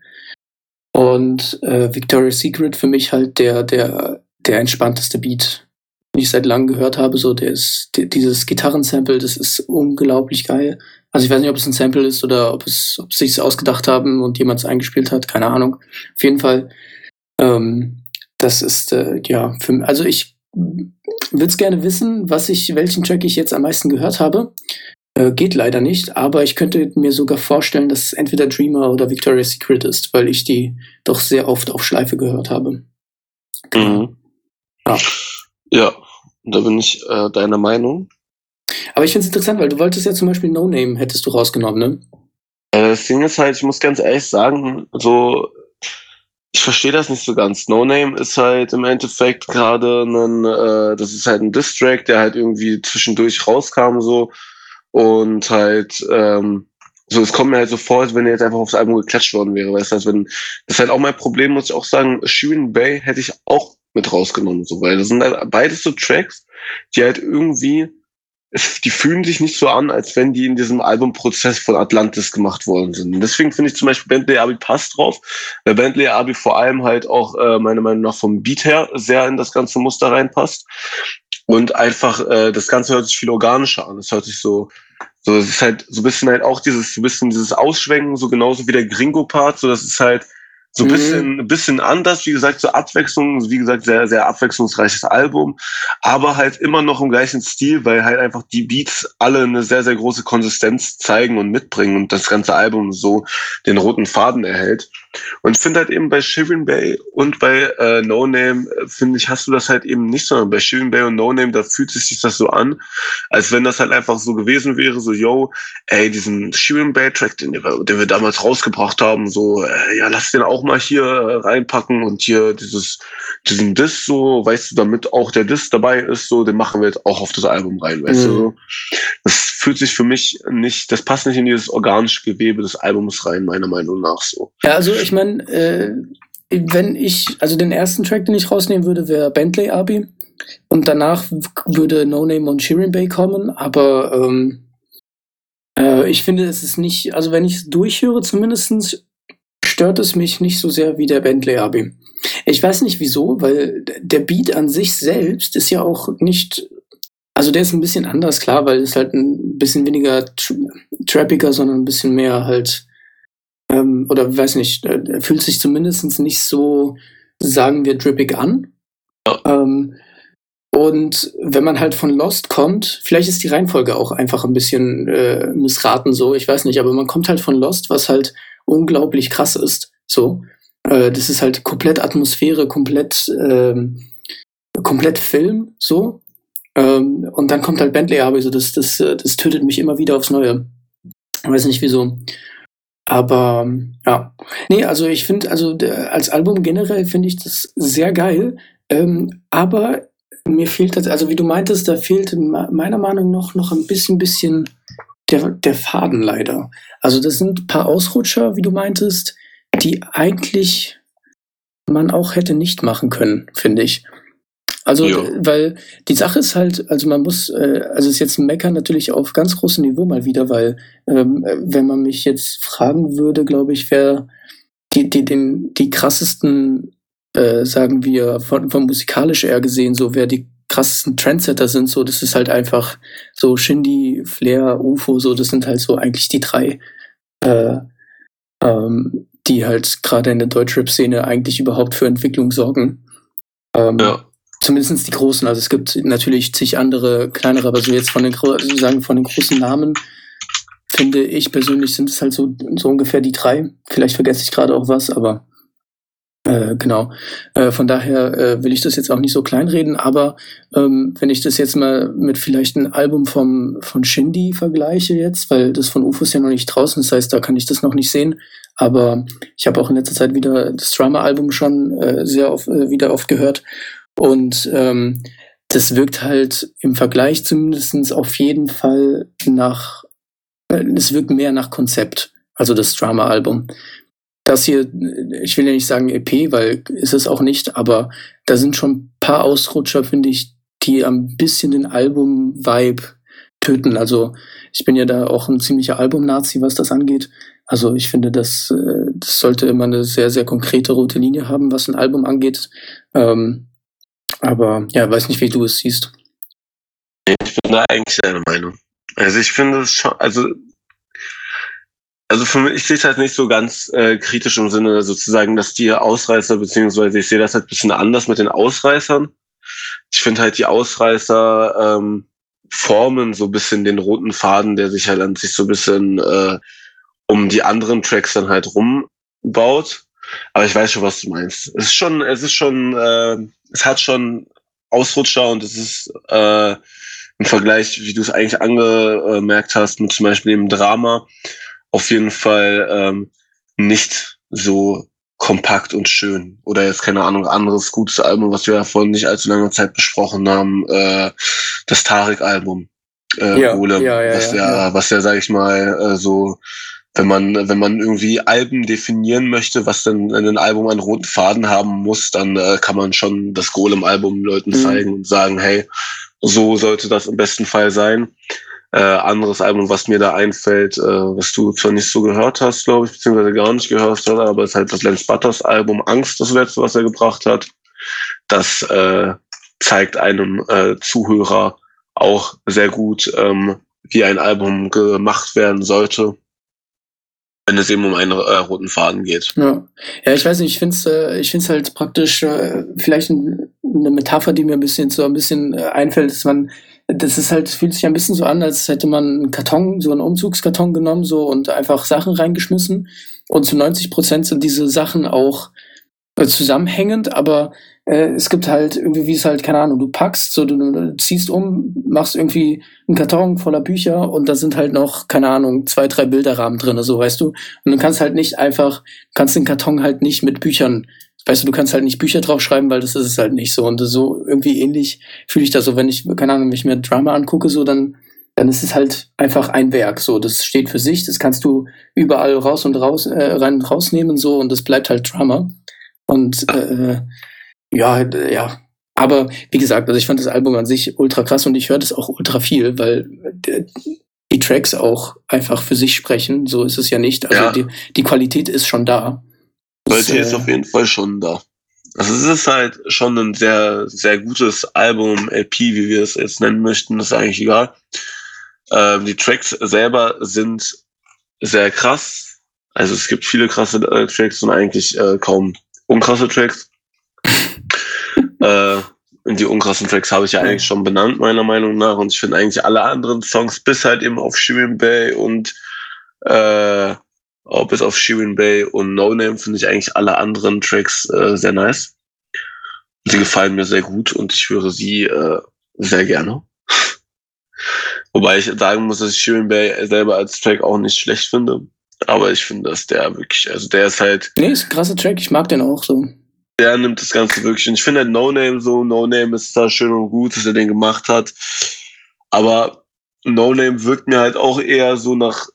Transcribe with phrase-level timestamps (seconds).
[0.95, 5.67] Und äh, Victoria's Secret für mich halt der, der der entspannteste Beat,
[6.13, 7.17] den ich seit langem gehört habe.
[7.17, 10.79] So, der ist, der, dieses Gitarrensample, das ist unglaublich geil.
[11.11, 13.39] Also ich weiß nicht, ob es ein Sample ist oder ob es, ob sie es
[13.39, 15.75] ausgedacht haben und jemand es eingespielt hat, keine Ahnung.
[15.75, 16.69] Auf jeden Fall,
[17.39, 17.99] ähm,
[18.39, 23.23] das ist äh, ja für also ich würde es gerne wissen, was ich, welchen Track
[23.23, 24.53] ich jetzt am meisten gehört habe.
[25.15, 29.09] Äh, geht leider nicht, aber ich könnte mir sogar vorstellen, dass es entweder Dreamer oder
[29.09, 32.83] Victoria's Secret ist, weil ich die doch sehr oft auf Schleife gehört habe.
[33.73, 34.17] Mhm.
[34.87, 34.97] Ja.
[35.71, 35.95] Ja,
[36.43, 38.09] da bin ich äh, deiner Meinung.
[38.95, 41.31] Aber ich finde es interessant, weil du wolltest ja zum Beispiel No Name, hättest du
[41.31, 41.99] rausgenommen, ne?
[42.71, 45.49] Äh, das Ding ist halt, ich muss ganz ehrlich sagen, so,
[46.51, 47.67] ich verstehe das nicht so ganz.
[47.67, 52.19] No Name ist halt im Endeffekt gerade ein, äh, das ist halt ein Distrack, der
[52.19, 54.31] halt irgendwie zwischendurch rauskam, so,
[54.91, 56.67] und halt, ähm,
[57.07, 59.33] so, es kommt mir halt so vor, als wenn er jetzt einfach aufs Album geklatscht
[59.33, 61.85] worden wäre, weißt du, als wenn, das ist halt auch mein Problem, muss ich auch
[61.85, 65.91] sagen, Shirin Bay hätte ich auch mit rausgenommen, so, weil das sind halt beides so
[65.91, 66.45] Tracks,
[66.95, 67.89] die halt irgendwie,
[68.83, 72.67] die fühlen sich nicht so an, als wenn die in diesem Albumprozess von Atlantis gemacht
[72.67, 73.13] worden sind.
[73.13, 75.19] Und deswegen finde ich zum Beispiel Bentley Abi passt drauf,
[75.65, 79.27] weil Bentley Abi vor allem halt auch, äh, meiner Meinung nach vom Beat her sehr
[79.27, 80.65] in das ganze Muster reinpasst.
[81.45, 83.97] Und einfach, äh, das Ganze hört sich viel organischer an.
[83.97, 84.69] Es hört sich so,
[85.21, 88.15] so, es ist halt so ein bisschen halt auch dieses, so ein bisschen dieses Ausschwenken,
[88.15, 90.25] so genauso wie der Gringo-Part, so das ist halt,
[90.75, 90.91] so ein mhm.
[90.91, 91.47] bisschen, mhm.
[91.47, 95.57] bisschen anders, wie gesagt, zur Abwechslung, wie gesagt, sehr, sehr abwechslungsreiches Album,
[96.01, 99.83] aber halt immer noch im gleichen Stil, weil halt einfach die Beats alle eine sehr,
[99.83, 103.25] sehr große Konsistenz zeigen und mitbringen und das ganze Album so
[103.67, 104.89] den roten Faden erhält.
[105.41, 109.17] Und ich finde halt eben bei Shirin Bay und bei äh, No Name, äh, finde
[109.17, 111.63] ich, hast du das halt eben nicht, sondern bei Shirin Bay und No Name, da
[111.63, 112.79] fühlt sich das so an,
[113.29, 115.51] als wenn das halt einfach so gewesen wäre, so, yo,
[115.87, 117.63] ey, diesen Shirin Bay Track, den, den
[117.99, 122.21] wir damals rausgebracht haben, so, äh, ja, lass den auch mal hier äh, reinpacken und
[122.21, 122.99] hier dieses,
[123.47, 126.87] diesen Diss so, weißt du, damit auch der Diss dabei ist, so, den machen wir
[126.87, 128.27] jetzt auch auf das Album rein, weißt mhm.
[128.27, 128.55] du, so.
[129.23, 133.25] Das fühlt sich für mich nicht, das passt nicht in dieses organische Gewebe des Albums
[133.25, 134.51] rein, meiner Meinung nach so.
[134.61, 135.93] Ja, also ich meine, äh,
[136.49, 140.05] wenn ich, also den ersten Track, den ich rausnehmen würde, wäre Bentley Abi.
[140.67, 141.31] Und danach
[141.65, 144.65] würde No Name und Shirin Bay kommen, aber ähm,
[145.79, 149.05] äh, ich finde, es ist nicht, also wenn ich es durchhöre, zumindest
[149.63, 151.93] stört es mich nicht so sehr wie der Bentley Abi.
[152.45, 156.67] Ich weiß nicht wieso, weil der Beat an sich selbst ist ja auch nicht,
[157.35, 160.55] also der ist ein bisschen anders, klar, weil es halt ein bisschen weniger tra
[161.07, 162.85] trappiger, sondern ein bisschen mehr halt,
[163.71, 166.95] ähm, oder weiß nicht, er fühlt sich zumindest nicht so,
[167.41, 168.73] sagen wir, drippig an.
[169.27, 169.39] Ja.
[169.45, 169.95] Ähm,
[170.75, 175.07] und wenn man halt von Lost kommt, vielleicht ist die Reihenfolge auch einfach ein bisschen
[175.07, 178.33] äh, missraten so, ich weiß nicht, aber man kommt halt von Lost, was halt
[178.65, 179.91] unglaublich krass ist.
[180.07, 180.41] So,
[180.83, 183.99] äh, das ist halt komplett Atmosphäre, komplett ähm,
[184.81, 186.22] komplett Film, so.
[186.75, 190.15] Ähm, und dann kommt halt Bentley aber so das, das, das tötet mich immer wieder
[190.15, 190.65] aufs Neue.
[191.43, 192.17] Ich weiß nicht wieso.
[193.05, 193.69] Aber
[194.05, 194.33] ja.
[194.69, 195.77] Nee, also ich finde, also
[196.09, 198.57] als Album generell finde ich das sehr geil.
[198.89, 200.07] Ähm, aber
[200.47, 204.17] mir fehlt das, also wie du meintest, da fehlt meiner Meinung nach noch ein bisschen,
[204.17, 204.69] bisschen
[205.29, 206.69] der, der Faden leider.
[207.01, 209.35] Also das sind ein paar Ausrutscher, wie du meintest,
[209.81, 210.99] die eigentlich
[211.89, 214.05] man auch hätte nicht machen können, finde ich.
[214.85, 215.17] Also, ja.
[215.37, 215.75] weil
[216.07, 219.33] die Sache ist halt, also man muss, äh, also ist jetzt ein Meckern natürlich auf
[219.33, 223.89] ganz großem Niveau mal wieder, weil ähm, wenn man mich jetzt fragen würde, glaube ich,
[223.91, 224.27] wer
[224.93, 226.95] die, die, den, die krassesten
[227.33, 232.03] äh, sagen wir, von, von musikalisch eher gesehen, so wer die krassesten Trendsetter sind, so
[232.03, 232.97] das ist halt einfach
[233.33, 236.79] so Shindy, Flair, UFO, so das sind halt so eigentlich die drei,
[237.41, 237.77] äh,
[238.61, 243.05] ähm, die halt gerade in der Deutschrap-Szene eigentlich überhaupt für Entwicklung sorgen.
[243.75, 244.25] Ähm, ja.
[244.63, 245.45] Zumindest die großen.
[245.45, 248.33] Also es gibt natürlich zig andere kleinere, aber so jetzt von den
[248.77, 249.93] sagen von den großen Namen
[250.95, 253.69] finde ich persönlich sind es halt so, so ungefähr die drei.
[253.89, 255.45] Vielleicht vergesse ich gerade auch was, aber
[256.45, 257.11] äh, genau.
[257.55, 260.37] Äh, von daher äh, will ich das jetzt auch nicht so kleinreden, aber
[260.73, 265.49] ähm, wenn ich das jetzt mal mit vielleicht einem Album vom, von Shindy vergleiche jetzt,
[265.49, 267.81] weil das von UFO ist ja noch nicht draußen, das heißt, da kann ich das
[267.81, 268.39] noch nicht sehen.
[268.75, 272.89] Aber ich habe auch in letzter Zeit wieder das Drama-Album schon äh, sehr oft, äh,
[272.89, 273.63] wieder oft gehört.
[274.17, 275.23] Und ähm,
[275.67, 280.03] das wirkt halt im Vergleich zumindest auf jeden Fall nach,
[280.69, 283.67] es wirkt mehr nach Konzept, also das Drama-Album
[284.43, 284.91] das hier,
[285.41, 288.09] ich will ja nicht sagen EP, weil ist es auch nicht, aber
[288.45, 293.03] da sind schon ein paar Ausrutscher, finde ich, die ein bisschen den Album-Vibe
[293.61, 293.95] töten.
[293.95, 294.33] Also
[294.73, 297.29] ich bin ja da auch ein ziemlicher Album-Nazi, was das angeht.
[297.65, 301.71] Also ich finde, das, äh, das sollte immer eine sehr, sehr konkrete rote Linie haben,
[301.71, 302.69] was ein Album angeht.
[303.13, 303.67] Ähm,
[304.41, 306.11] aber ja, weiß nicht, wie du es siehst.
[307.25, 308.77] Ich bin da eigentlich deiner Meinung.
[309.15, 310.47] Also ich finde es schon, also
[312.33, 315.55] also für mich, ich sehe es halt nicht so ganz äh, kritisch im Sinne sozusagen,
[315.55, 319.29] dass die Ausreißer, beziehungsweise ich sehe das halt bisschen anders mit den Ausreißern.
[320.11, 322.25] Ich finde halt die Ausreißer ähm,
[322.71, 326.57] formen so bisschen den roten Faden, der sich halt an sich so bisschen äh,
[327.27, 330.03] um die anderen Tracks dann halt rumbaut.
[330.53, 331.67] Aber ich weiß schon, was du meinst.
[331.75, 333.37] Es ist schon, es ist schon, äh,
[333.73, 334.47] es hat schon
[334.89, 336.75] Ausrutscher und es ist äh,
[337.39, 341.27] im Vergleich, wie du es eigentlich angemerkt hast, mit zum Beispiel dem Drama,
[341.91, 343.31] auf jeden Fall ähm,
[343.75, 346.59] nicht so kompakt und schön.
[346.63, 349.93] Oder jetzt keine Ahnung, anderes gutes Album, was wir ja vor nicht allzu langer Zeit
[349.93, 351.31] besprochen haben, äh,
[351.87, 352.87] das Tarek-Album.
[353.39, 356.59] Äh, ja, Golem, ja, ja, was ja, ja, was ja, sag ich mal, äh, so,
[357.15, 361.25] wenn man, wenn man irgendwie Alben definieren möchte, was dann in ein Album einen roten
[361.25, 364.75] Faden haben muss, dann äh, kann man schon das Golem-Album Leuten mhm.
[364.75, 365.87] zeigen und sagen, hey,
[366.41, 368.29] so sollte das im besten Fall sein.
[368.91, 372.85] Äh, anderes Album, was mir da einfällt, äh, was du zwar nicht so gehört hast,
[372.85, 376.01] glaube ich, beziehungsweise gar nicht gehört hast, aber es ist halt das Lance Butters Album
[376.05, 377.67] Angst, das letzte, was er gebracht hat.
[378.47, 379.33] Das äh,
[379.79, 381.77] zeigt einem äh, Zuhörer
[382.15, 383.77] auch sehr gut, ähm,
[384.09, 386.35] wie ein Album gemacht werden sollte
[387.65, 389.53] wenn es eben um einen äh, roten Faden geht.
[389.55, 389.87] Ja,
[390.25, 393.73] ja ich weiß nicht, ich finde es äh, ich find's halt praktisch, äh, vielleicht ein,
[393.83, 396.69] eine Metapher, die mir ein bisschen so ein bisschen äh, einfällt, dass man
[397.07, 400.11] das ist halt, fühlt sich ein bisschen so an, als hätte man einen Karton, so
[400.11, 403.09] einen Umzugskarton genommen, so und einfach Sachen reingeschmissen.
[403.49, 405.71] Und zu 90 Prozent sind diese Sachen auch
[406.37, 407.73] äh, zusammenhängend, aber
[408.05, 411.15] äh, es gibt halt irgendwie, wie es halt, keine Ahnung, du packst, so du, du,
[411.17, 415.87] ziehst um, machst irgendwie einen Karton voller Bücher und da sind halt noch, keine Ahnung,
[415.87, 417.53] zwei, drei Bilderrahmen drin, so weißt du.
[417.85, 421.07] Und du kannst halt nicht einfach, kannst den Karton halt nicht mit Büchern
[421.45, 423.85] weißt du, du kannst halt nicht Bücher draufschreiben, weil das ist es halt nicht so.
[423.85, 426.95] Und so irgendwie ähnlich fühle ich das so, wenn ich, keine Ahnung, wenn ich mir
[426.95, 428.15] Drama angucke, so dann
[428.55, 430.19] dann ist es halt einfach ein Werk.
[430.19, 431.85] So, das steht für sich, das kannst du
[432.15, 435.69] überall raus und raus, äh, rein und rausnehmen, so, und das bleibt halt Drummer.
[436.25, 437.21] Und äh,
[437.95, 438.79] ja, ja.
[439.15, 441.99] Aber wie gesagt, also ich fand das Album an sich ultra krass und ich höre
[441.99, 443.29] das auch ultra viel, weil
[444.51, 446.67] die Tracks auch einfach für sich sprechen.
[446.67, 447.45] So ist es ja nicht.
[447.45, 447.71] Also Ja.
[447.71, 449.43] die, die Qualität ist schon da.
[450.05, 451.61] Qualität ist äh, auf jeden Fall schon da.
[452.15, 456.61] Also es ist halt schon ein sehr, sehr gutes Album, LP, wie wir es jetzt
[456.61, 457.93] nennen möchten, das ist eigentlich egal.
[458.91, 460.95] Ähm, die Tracks selber sind
[461.61, 462.59] sehr krass.
[462.93, 465.73] Also es gibt viele krasse äh, Tracks und eigentlich äh, kaum
[466.05, 466.91] unkrasse Tracks.
[468.63, 469.01] Äh,
[469.45, 472.17] und die unkrassen Tracks habe ich ja eigentlich schon benannt, meiner Meinung nach.
[472.17, 475.73] Und ich finde eigentlich alle anderen Songs, bis halt eben auf Shirin Bay und
[476.45, 477.15] äh,
[477.65, 481.57] auch bis auf Shirin Bay und No Name finde ich eigentlich alle anderen Tracks äh,
[481.57, 482.15] sehr nice.
[483.25, 485.59] Sie gefallen mir sehr gut und ich höre sie äh,
[485.95, 486.61] sehr gerne.
[488.33, 491.81] Wobei ich sagen muss, dass ich Shirin Bay selber als Track auch nicht schlecht finde.
[492.27, 495.39] Aber ich finde, dass der wirklich, also der ist halt, Nee, ist ein krasser Track,
[495.39, 496.25] ich mag den auch so.
[496.79, 497.87] Der nimmt das Ganze wirklich.
[497.87, 500.65] Und ich finde halt No Name so, No Name ist da schön und gut, dass
[500.65, 501.53] er den gemacht hat.
[502.49, 503.03] Aber
[503.45, 505.67] No Name wirkt mir halt auch eher so nach,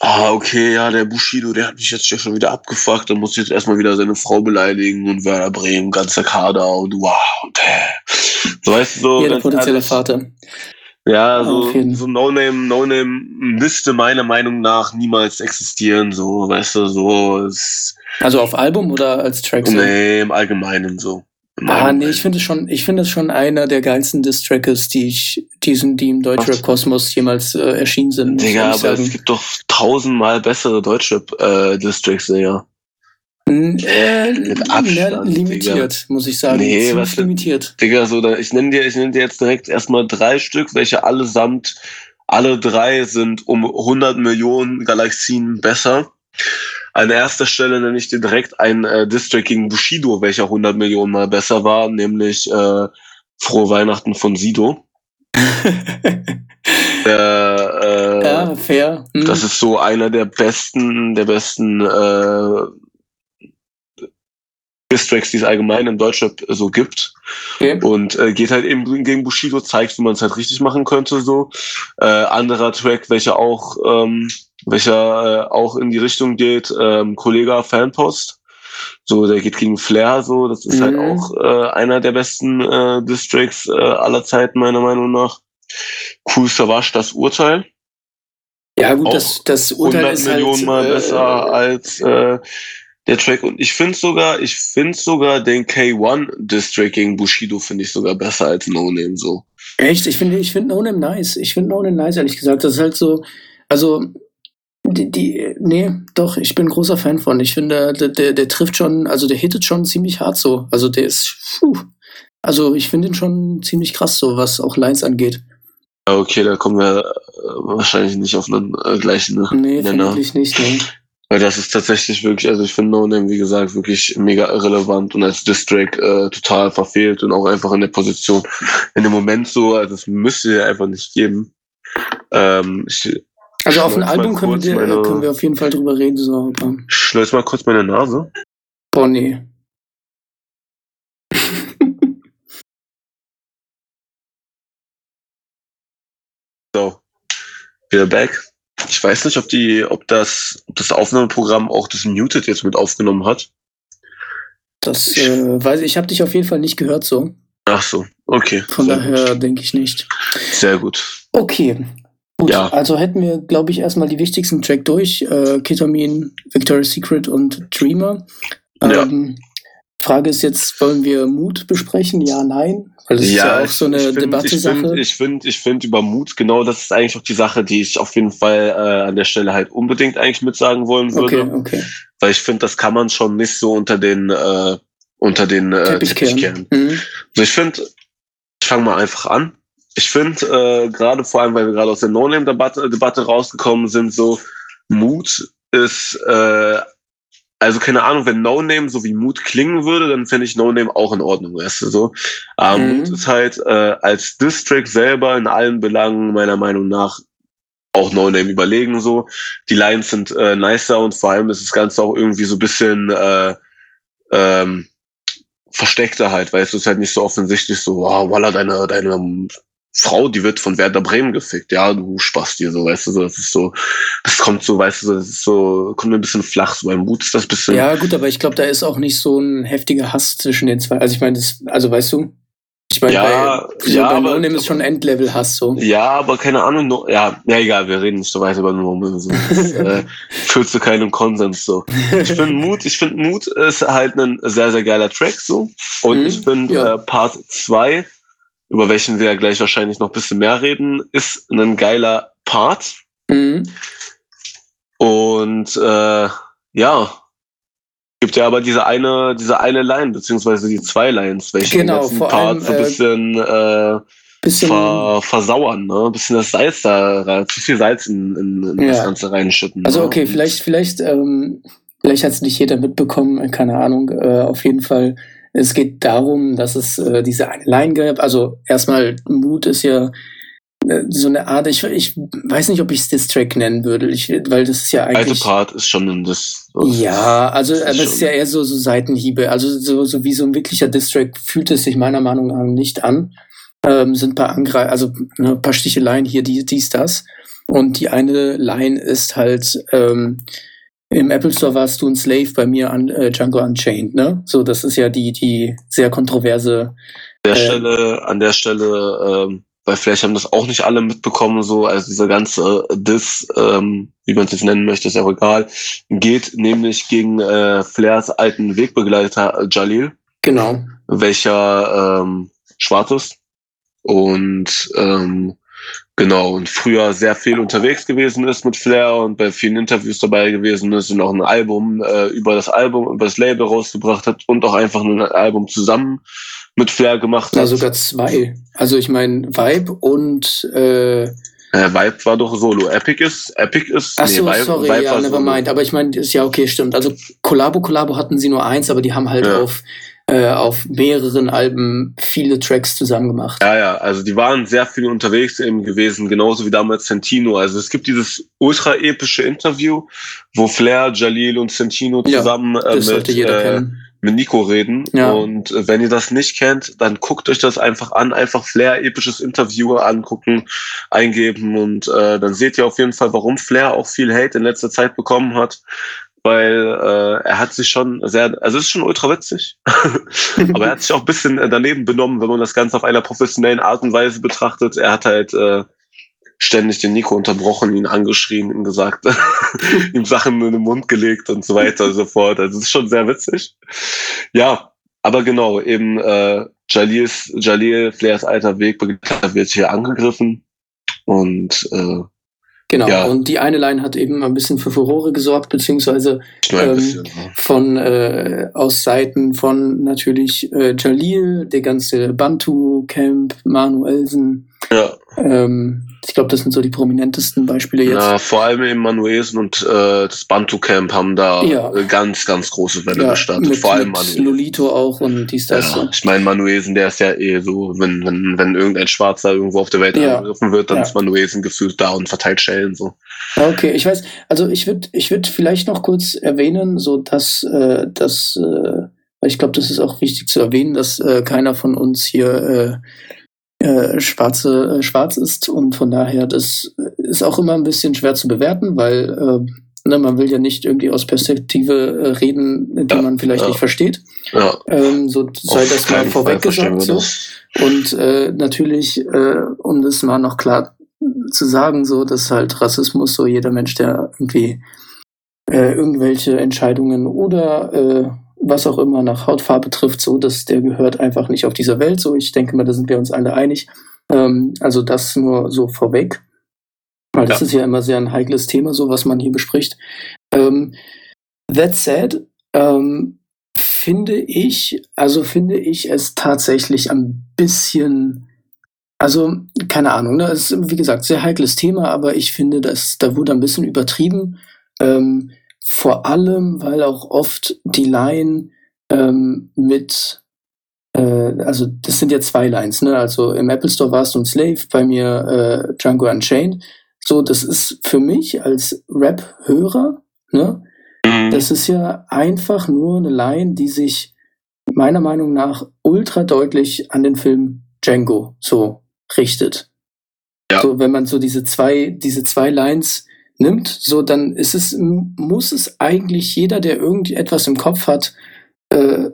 [0.00, 3.32] ah, okay, ja, der Bushido, der hat mich jetzt ja schon wieder abgefuckt, dann muss
[3.32, 7.58] ich jetzt erstmal wieder seine Frau beleidigen und Werder Bremen, ganzer Kader und wow, und
[7.58, 8.58] äh.
[8.62, 9.22] So weißt du so.
[9.22, 10.26] Jeder potenzielle Vater.
[11.06, 13.06] Ja, so, so No Name, No Name
[13.38, 19.22] müsste meiner Meinung nach niemals existieren, so, weißt du, so, es, Also auf Album oder
[19.24, 19.72] als Track so?
[19.72, 21.24] nee, im Allgemeinen so.
[21.58, 22.10] Im Ah, nee, Allgemeinen.
[22.10, 25.96] ich finde es schon, ich finde es schon einer der geilsten Diss-Trackers, die ich, diesen,
[25.96, 28.40] die im Deutschrap Kosmos jemals äh, erschienen sind.
[28.40, 32.66] Digga, aber es gibt doch tausendmal bessere Deutschrap-Districts, Digga.
[33.48, 36.58] Äh, Mit Abstand, ja, limitiert, muss ich sagen.
[36.58, 37.74] Nee, Ziemlich was limitiert.
[37.80, 41.02] Digga, so, da, ich nenne dir, ich nenne dir jetzt direkt erstmal drei Stück, welche
[41.02, 41.74] allesamt,
[42.28, 46.12] alle drei sind um 100 Millionen Galaxien besser.
[46.92, 51.12] An erster Stelle nenne ich dir direkt ein äh, District gegen Bushido, welcher 100 Millionen
[51.12, 52.88] mal besser war, nämlich äh,
[53.38, 54.86] Frohe Weihnachten von Sido.
[57.04, 59.06] Der, äh, ja, fair.
[59.14, 59.24] Hm.
[59.24, 62.62] Das ist so einer der besten, der besten äh,
[64.90, 67.12] Distracks, die es allgemein im Deutschrap so gibt.
[67.56, 67.80] okay.
[67.82, 71.20] Und äh, geht halt eben gegen Bushido, zeigt, wie man es halt richtig machen könnte.
[71.20, 71.50] So
[72.00, 74.28] äh, anderer Track, welcher auch, ähm,
[74.66, 78.40] welcher äh, auch in die Richtung geht, ähm, Kollega Fanpost.
[79.04, 80.22] So, der geht gegen Flair.
[80.22, 81.00] So, das ist halt Mhm.
[81.00, 85.40] auch äh, einer der besten äh, Distracks äh, aller Zeiten meiner Meinung nach.
[86.34, 87.64] Cool Savage, das Urteil.
[88.78, 92.38] Ja, gut, auch das, das Urteil 100 ist Millionen halt, mal äh, besser als äh,
[93.10, 93.42] der Track.
[93.42, 98.14] Und ich finde sogar, ich finde sogar den K1 Distrack gegen Bushido finde ich sogar
[98.14, 99.44] besser als No Name so.
[99.76, 100.06] Echt?
[100.06, 101.36] Ich finde, ich finde No Name nice.
[101.36, 102.64] Ich finde No Name nice, ehrlich gesagt.
[102.64, 103.22] Das ist halt so,
[103.68, 104.04] also,
[104.86, 107.38] die, die, nee, doch, ich bin großer Fan von.
[107.40, 110.66] Ich finde, der, der, der trifft schon, also der hittet schon ziemlich hart so.
[110.70, 111.76] Also der ist, puh.
[112.42, 115.42] Also ich finde ihn schon ziemlich krass so, was auch Lines angeht.
[116.06, 117.04] Okay, da kommen wir äh,
[117.62, 120.04] wahrscheinlich nicht auf einen äh, gleichen Nee, Nenner.
[120.04, 120.78] vermutlich nicht, nee.
[121.32, 125.14] Weil das ist tatsächlich wirklich, also ich finde No Name, wie gesagt, wirklich mega irrelevant
[125.14, 128.42] und als Distrack äh, total verfehlt und auch einfach in der Position
[128.96, 131.54] in dem Moment so, also es müsste ja einfach nicht geben.
[132.32, 133.24] Ähm, ich
[133.64, 136.16] Also auf ein mal Album können wir, meine- können wir auf jeden Fall drüber reden,
[136.16, 136.52] so,
[136.88, 138.30] schneid mal kurz meine Nase.
[138.92, 139.40] boah, nee.
[146.74, 147.00] So,
[147.90, 148.49] wieder back.
[148.88, 152.76] Ich weiß nicht, ob die, ob das, ob das Aufnahmeprogramm auch das Muted jetzt mit
[152.76, 153.50] aufgenommen hat.
[154.80, 157.34] Das äh, weiß ich, ich habe dich auf jeden Fall nicht gehört so.
[157.66, 158.62] Ach so, okay.
[158.68, 160.08] Von daher denke ich nicht.
[160.52, 161.26] Sehr gut.
[161.32, 161.84] Okay.
[162.38, 162.68] Gut, Ja.
[162.70, 165.22] also hätten wir, glaube ich, erstmal die wichtigsten Track durch.
[165.22, 168.26] Äh, Ketamin, Victoria's Secret und Dreamer.
[168.82, 169.06] Ja.
[170.02, 172.20] Frage ist jetzt, wollen wir Mut besprechen?
[172.22, 172.92] Ja, nein?
[173.06, 174.76] Weil das ist ja auch so eine ich find- Debatte-Sache.
[174.76, 177.64] Ich finde, ich finde, ich finde über Mut, genau, das ist eigentlich auch die Sache,
[177.64, 181.42] die ich auf jeden Fall äh, an der Stelle halt unbedingt eigentlich mitsagen wollen würde.
[181.42, 181.84] okay, okay.
[182.20, 184.78] Weil ich finde, das kann man schon nicht so unter den, äh,
[185.18, 186.28] unter den äh, Teppichkern.
[186.28, 186.66] Teppichkehren.
[186.70, 186.88] Mhm.
[187.36, 187.82] Also ich finde,
[188.62, 189.52] ich fange mal einfach an.
[189.96, 194.14] Ich finde, äh, gerade vor allem, weil wir gerade aus der No-Name-Debatte Debatte rausgekommen sind,
[194.14, 194.38] so
[194.88, 196.78] Mut ist, äh,
[197.60, 201.12] also keine Ahnung, wenn No-Name so wie Mut klingen würde, dann finde ich No-Name auch
[201.12, 202.12] in Ordnung, weißt du so.
[202.56, 202.96] Aber Mhm.
[202.96, 207.20] Mut ist halt äh, als District selber in allen Belangen meiner Meinung nach
[207.92, 209.28] auch No-Name überlegen so.
[209.68, 212.60] Die Lines sind äh, nicer und vor allem ist das Ganze auch irgendwie so ein
[212.60, 213.54] bisschen äh,
[214.32, 214.88] ähm,
[215.70, 219.48] versteckter halt, weißt du, es ist halt nicht so offensichtlich so, wow, Walla, deine, deine
[219.92, 221.72] Frau, die wird von Werder Bremen gefickt.
[221.72, 223.72] Ja, du Spaß dir so, weißt du, so, das ist so,
[224.22, 227.00] das kommt so, weißt du, so, das ist so, kommt ein bisschen flach, so beim
[227.00, 227.74] Mut ist das bisschen.
[227.74, 230.78] Ja, gut, aber ich glaube, da ist auch nicht so ein heftiger Hass zwischen den
[230.80, 230.98] zwei.
[230.98, 232.32] Also ich meine, das, also weißt du,
[232.92, 235.74] ich meine, Ja, bei, ja, bei aber- No Name ist schon Endlevel-Hass so.
[235.78, 239.18] Ja, aber keine Ahnung, no, ja, ja, egal, wir reden nicht so weiter über Normal.
[239.20, 239.30] So.
[239.48, 241.84] Das äh, führt zu keinem Konsens so.
[242.20, 245.68] Ich finde Mut, ich finde Mut ist halt ein sehr, sehr geiler Track so.
[246.02, 246.94] Und Mhm, ich finde ja.
[246.94, 248.04] äh, Part 2,
[248.70, 252.94] über welchen wir ja gleich wahrscheinlich noch ein bisschen mehr reden, ist ein geiler Part.
[253.28, 253.64] Mhm.
[254.98, 256.28] Und äh,
[256.72, 257.10] ja,
[258.20, 262.18] gibt ja aber diese eine, diese eine Line, beziehungsweise die zwei Lines, welche Genau, den
[262.18, 263.98] Part allem, so ein äh, bisschen äh,
[264.42, 266.06] Bisschen, ver versauern, ne?
[266.06, 269.04] Ein bisschen das Salz da, rein- zu viel Salz in, in, in das Ja.
[269.04, 269.84] Ganze reinschütten.
[269.84, 270.06] also ne?
[270.06, 271.62] okay, Und- vielleicht, vielleicht, ähm,
[272.00, 274.08] vielleicht hat es nicht jeder mitbekommen, keine Ahnung.
[274.10, 275.16] Äh, auf jeden Fall,
[275.52, 278.20] es geht darum, dass es äh, diese eine Line gab.
[278.20, 280.10] Also erstmal, Mut ist ja
[280.88, 284.28] äh, so eine Art, ich, ich weiß nicht, ob ich es Diss-Track nennen würde, ich,
[284.48, 285.40] weil das ist ja Alte eigentlich...
[285.40, 286.68] Part ist schon ein das.
[286.84, 289.50] Ja, also das aber es ist ja eher so, so Seitenhiebe.
[289.50, 293.02] Also so, so wie so ein wirklicher Distrack fühlt es sich meiner Meinung nach nicht
[293.02, 293.34] an.
[293.84, 297.24] Ähm, sind ein paar Angreif also ne, ein paar Sticheleien hier, die, dies, das.
[297.66, 300.44] Und die eine Line ist halt, ähm,
[301.10, 304.42] im Apple Store warst du ein Slave, bei mir an äh, Django Unchained, ne?
[304.46, 306.94] So, das ist ja die, die sehr kontroverse.
[307.42, 311.00] An der äh, Stelle, an der Stelle, ähm, weil vielleicht haben das auch nicht alle
[311.00, 315.22] mitbekommen, so, also dieser ganze Diss, ähm, wie man es jetzt nennen möchte, ist ja
[315.22, 315.66] auch egal,
[316.10, 320.12] geht nämlich gegen äh, Flairs alten Wegbegleiter äh, Jalil.
[320.42, 320.82] Genau.
[321.06, 323.36] welcher ähm, schwarz ist
[324.02, 325.56] und ähm,
[326.16, 330.50] genau und früher sehr viel unterwegs gewesen ist mit Flair und bei vielen Interviews dabei
[330.50, 334.42] gewesen ist und auch ein Album äh, über das Album über das Label rausgebracht hat
[334.46, 336.20] und auch einfach ein Album zusammen
[336.76, 337.68] mit Flair gemacht Ja, hat.
[337.68, 338.54] sogar zwei.
[338.74, 341.24] Also ich meine, Vibe und äh,
[341.72, 342.88] äh, Vibe war doch Solo.
[342.88, 345.68] Epic ist Epic ist Ach so, Vibe, sorry, Vibe ja, never mind.
[345.68, 346.94] Aber ich meine, ist ja okay, stimmt.
[346.96, 349.62] Also Collabo, Collabo hatten sie nur eins, aber die haben halt Ja.
[349.62, 349.82] auf,
[350.30, 353.62] äh, auf mehreren Alben viele Tracks zusammen gemacht.
[353.62, 357.56] Ja, ja, also die waren sehr viel unterwegs eben gewesen, genauso wie damals Santino.
[357.56, 360.06] Also es gibt dieses ultra epische Interview,
[360.54, 363.82] wo Flair, Jalil und Santino Ja, zusammen äh, das mit, äh,
[364.20, 365.04] mit Nico reden.
[365.12, 365.32] Ja.
[365.32, 369.02] Und äh, wenn ihr das nicht kennt, dann guckt euch das einfach an, einfach Flair
[369.02, 370.66] episches Interview angucken,
[371.10, 374.64] eingeben und äh, dann seht ihr auf jeden Fall, warum Flair auch viel Hate in
[374.64, 375.80] letzter Zeit bekommen hat.
[376.42, 379.76] Weil äh, er hat sich schon sehr, also es ist schon ultra witzig,
[380.56, 383.04] aber er hat sich auch ein bisschen äh, daneben benommen, wenn man das Ganze auf
[383.04, 384.96] einer professionellen Art und Weise betrachtet.
[384.96, 385.84] Er hat halt äh,
[386.56, 389.24] ständig den Nico unterbrochen, ihn angeschrien, ihm gesagt,
[390.14, 392.58] ihm Sachen in den Mund gelegt und so weiter und so fort.
[392.58, 393.76] Also es ist schon sehr witzig.
[394.52, 400.64] Ja, aber genau, eben äh, Jalils, Jalil, Flairs alter Wegbegleiter wird hier angegriffen.
[401.24, 402.22] Und äh,
[402.90, 403.08] Genau.
[403.08, 403.24] ja.
[403.26, 406.40] Und die eine Line hat eben ein bisschen für Furore gesorgt, beziehungsweise
[406.72, 407.22] Ähm, bisschen.
[407.22, 407.52] ne?
[407.54, 414.66] von äh, aus Seiten von natürlich äh, Jalil, der ganze Bantu-Camp, Manuelsen.
[414.92, 418.14] Ja, Ähm, ich glaube, das sind so die prominentesten Beispiele jetzt.
[418.14, 421.90] na, vor allem eben Manuelsen und äh, das Bantu Camp haben da Ja.
[422.08, 423.68] ganz, ganz große Welle Ja, gestartet.
[423.68, 424.44] mit, vor allem mit Manuelsen.
[424.44, 425.94] Lolito auch und dies, das.
[425.94, 429.80] Ja, ich meine, Manuelsen, der ist ja eh so, wenn, wenn, wenn irgendein Schwarzer irgendwo
[429.80, 430.38] auf der Welt Ja.
[430.38, 431.02] angegriffen wird, dann Ja.
[431.04, 433.14] ist Manuelsen gefühlt da und verteilt Schellen so.
[433.56, 438.06] Okay, ich weiß, also ich würde ich würd vielleicht noch kurz erwähnen, so dass, äh,
[438.12, 439.02] dass äh,
[439.42, 442.52] weil ich glaube, das ist auch wichtig zu erwähnen, dass äh, keiner von uns hier
[442.52, 443.06] äh,
[443.80, 448.34] äh, schwarze, äh, schwarz ist und von daher, das ist auch immer ein bisschen schwer
[448.34, 453.14] zu bewerten, weil äh, ne, man will ja nicht irgendwie aus Perspektive äh, reden, die
[453.14, 453.68] Ja, man vielleicht ja.
[453.68, 454.22] nicht versteht.
[454.52, 457.02] Ja, Ähm, so sei auf das mal vorweg gesagt.
[457.02, 457.22] So.
[457.82, 460.96] Und äh, natürlich, äh, um das mal noch klar
[461.50, 464.82] zu sagen, so, dass halt Rassismus, so jeder Mensch, der irgendwie
[465.70, 471.18] äh, irgendwelche Entscheidungen oder äh, was auch immer nach Hautfarbe trifft, so, dass der gehört
[471.18, 472.20] einfach nicht auf dieser Welt.
[472.20, 473.88] So, ich denke mal, da sind wir uns alle einig.
[474.30, 476.42] Ähm, also das nur so vorweg.
[477.32, 477.66] Weil das Ja.
[477.66, 479.96] ist ja immer sehr ein heikles Thema, so was man hier bespricht.
[480.52, 480.94] Ähm,
[481.72, 483.38] that said, ähm,
[483.76, 488.48] finde ich, also finde ich es tatsächlich ein bisschen,
[489.18, 489.56] also
[489.88, 490.44] keine Ahnung, ne?
[490.44, 493.84] es ist wie gesagt sehr heikles Thema, aber ich finde, dass da wurde ein bisschen
[493.84, 494.58] übertrieben.
[495.00, 495.50] Ähm,
[495.84, 498.70] vor allem, weil auch oft die Line
[499.10, 500.42] ähm, mit,
[501.14, 501.20] äh,
[501.62, 503.16] also das sind ja zwei Lines, ne?
[503.16, 506.84] Also im Apple Store warst du ein Slave, bei mir äh, Django Unchained.
[507.24, 510.22] So, das ist für mich als Rap-Hörer,
[510.52, 510.84] ne?
[511.26, 511.50] Mhm.
[511.50, 514.34] Das ist ja einfach nur eine Line, die sich
[514.92, 519.02] meiner Meinung nach ultra deutlich an den Film Django so
[519.36, 519.90] richtet.
[520.70, 520.80] Ja.
[520.80, 523.26] So, wenn man so diese zwei, diese zwei Lines
[523.60, 528.34] nimmt, so dann ist es, muss es eigentlich jeder, der irgendetwas im Kopf hat,
[528.90, 529.30] äh,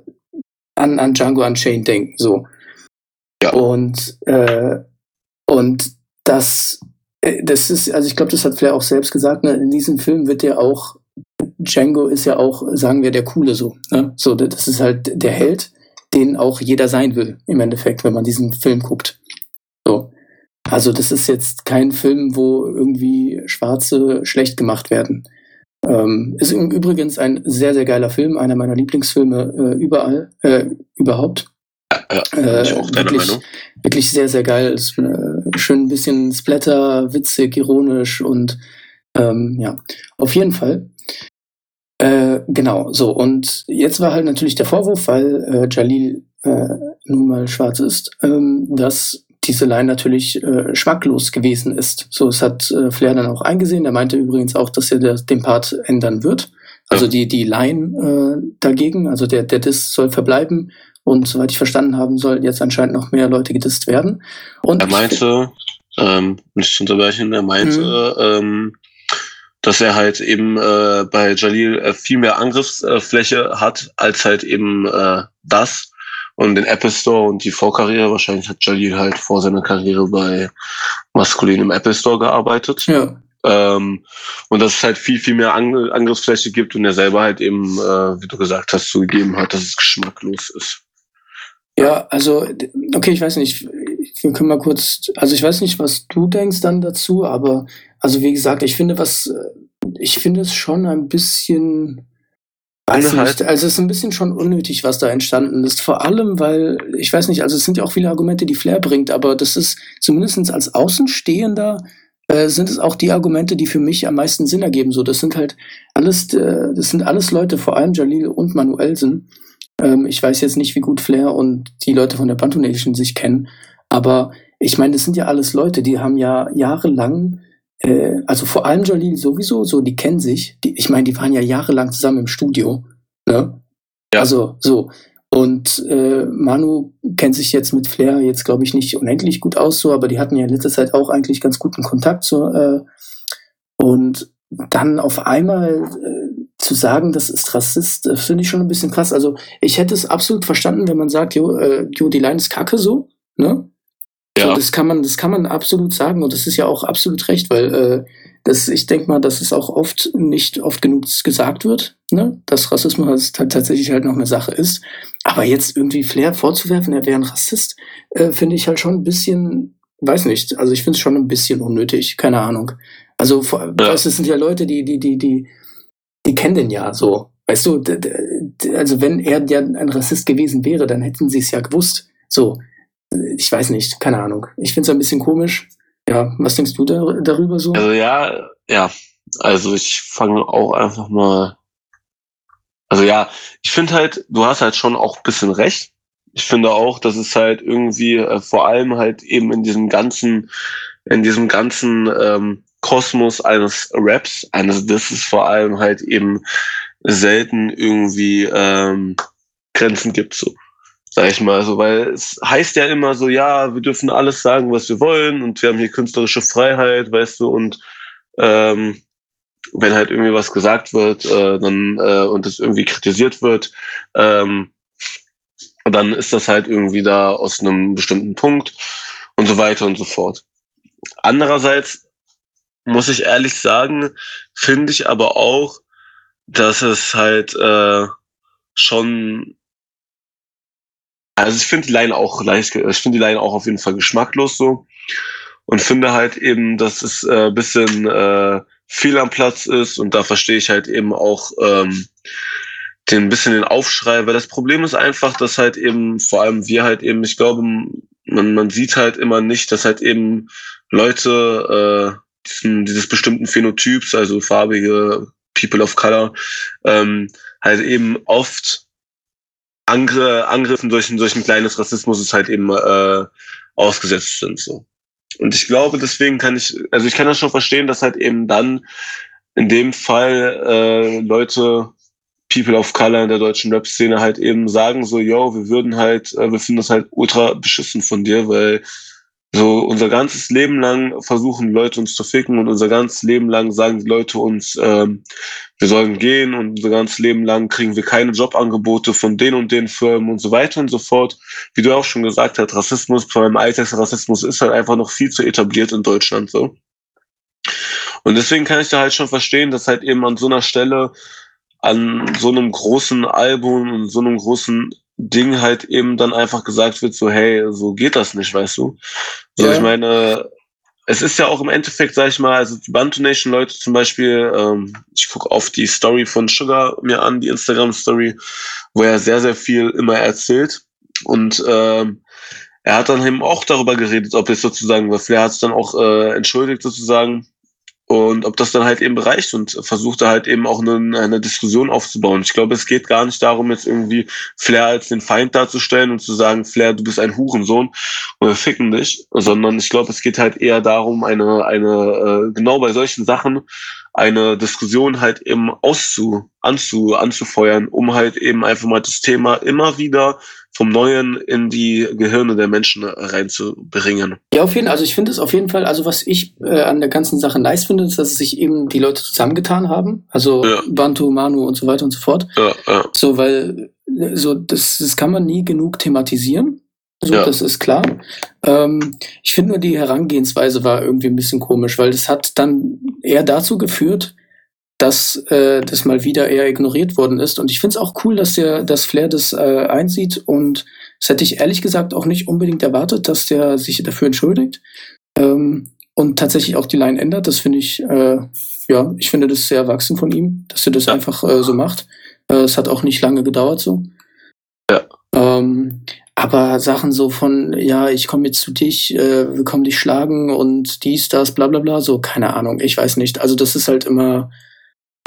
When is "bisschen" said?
35.88-36.32, 101.08-102.06, 103.88-104.12, 148.68-148.90, 169.04-169.78, 171.28-171.60, 184.98-185.20, 195.24-195.50, 247.50-248.06, 253.28-253.52, 381.36-381.60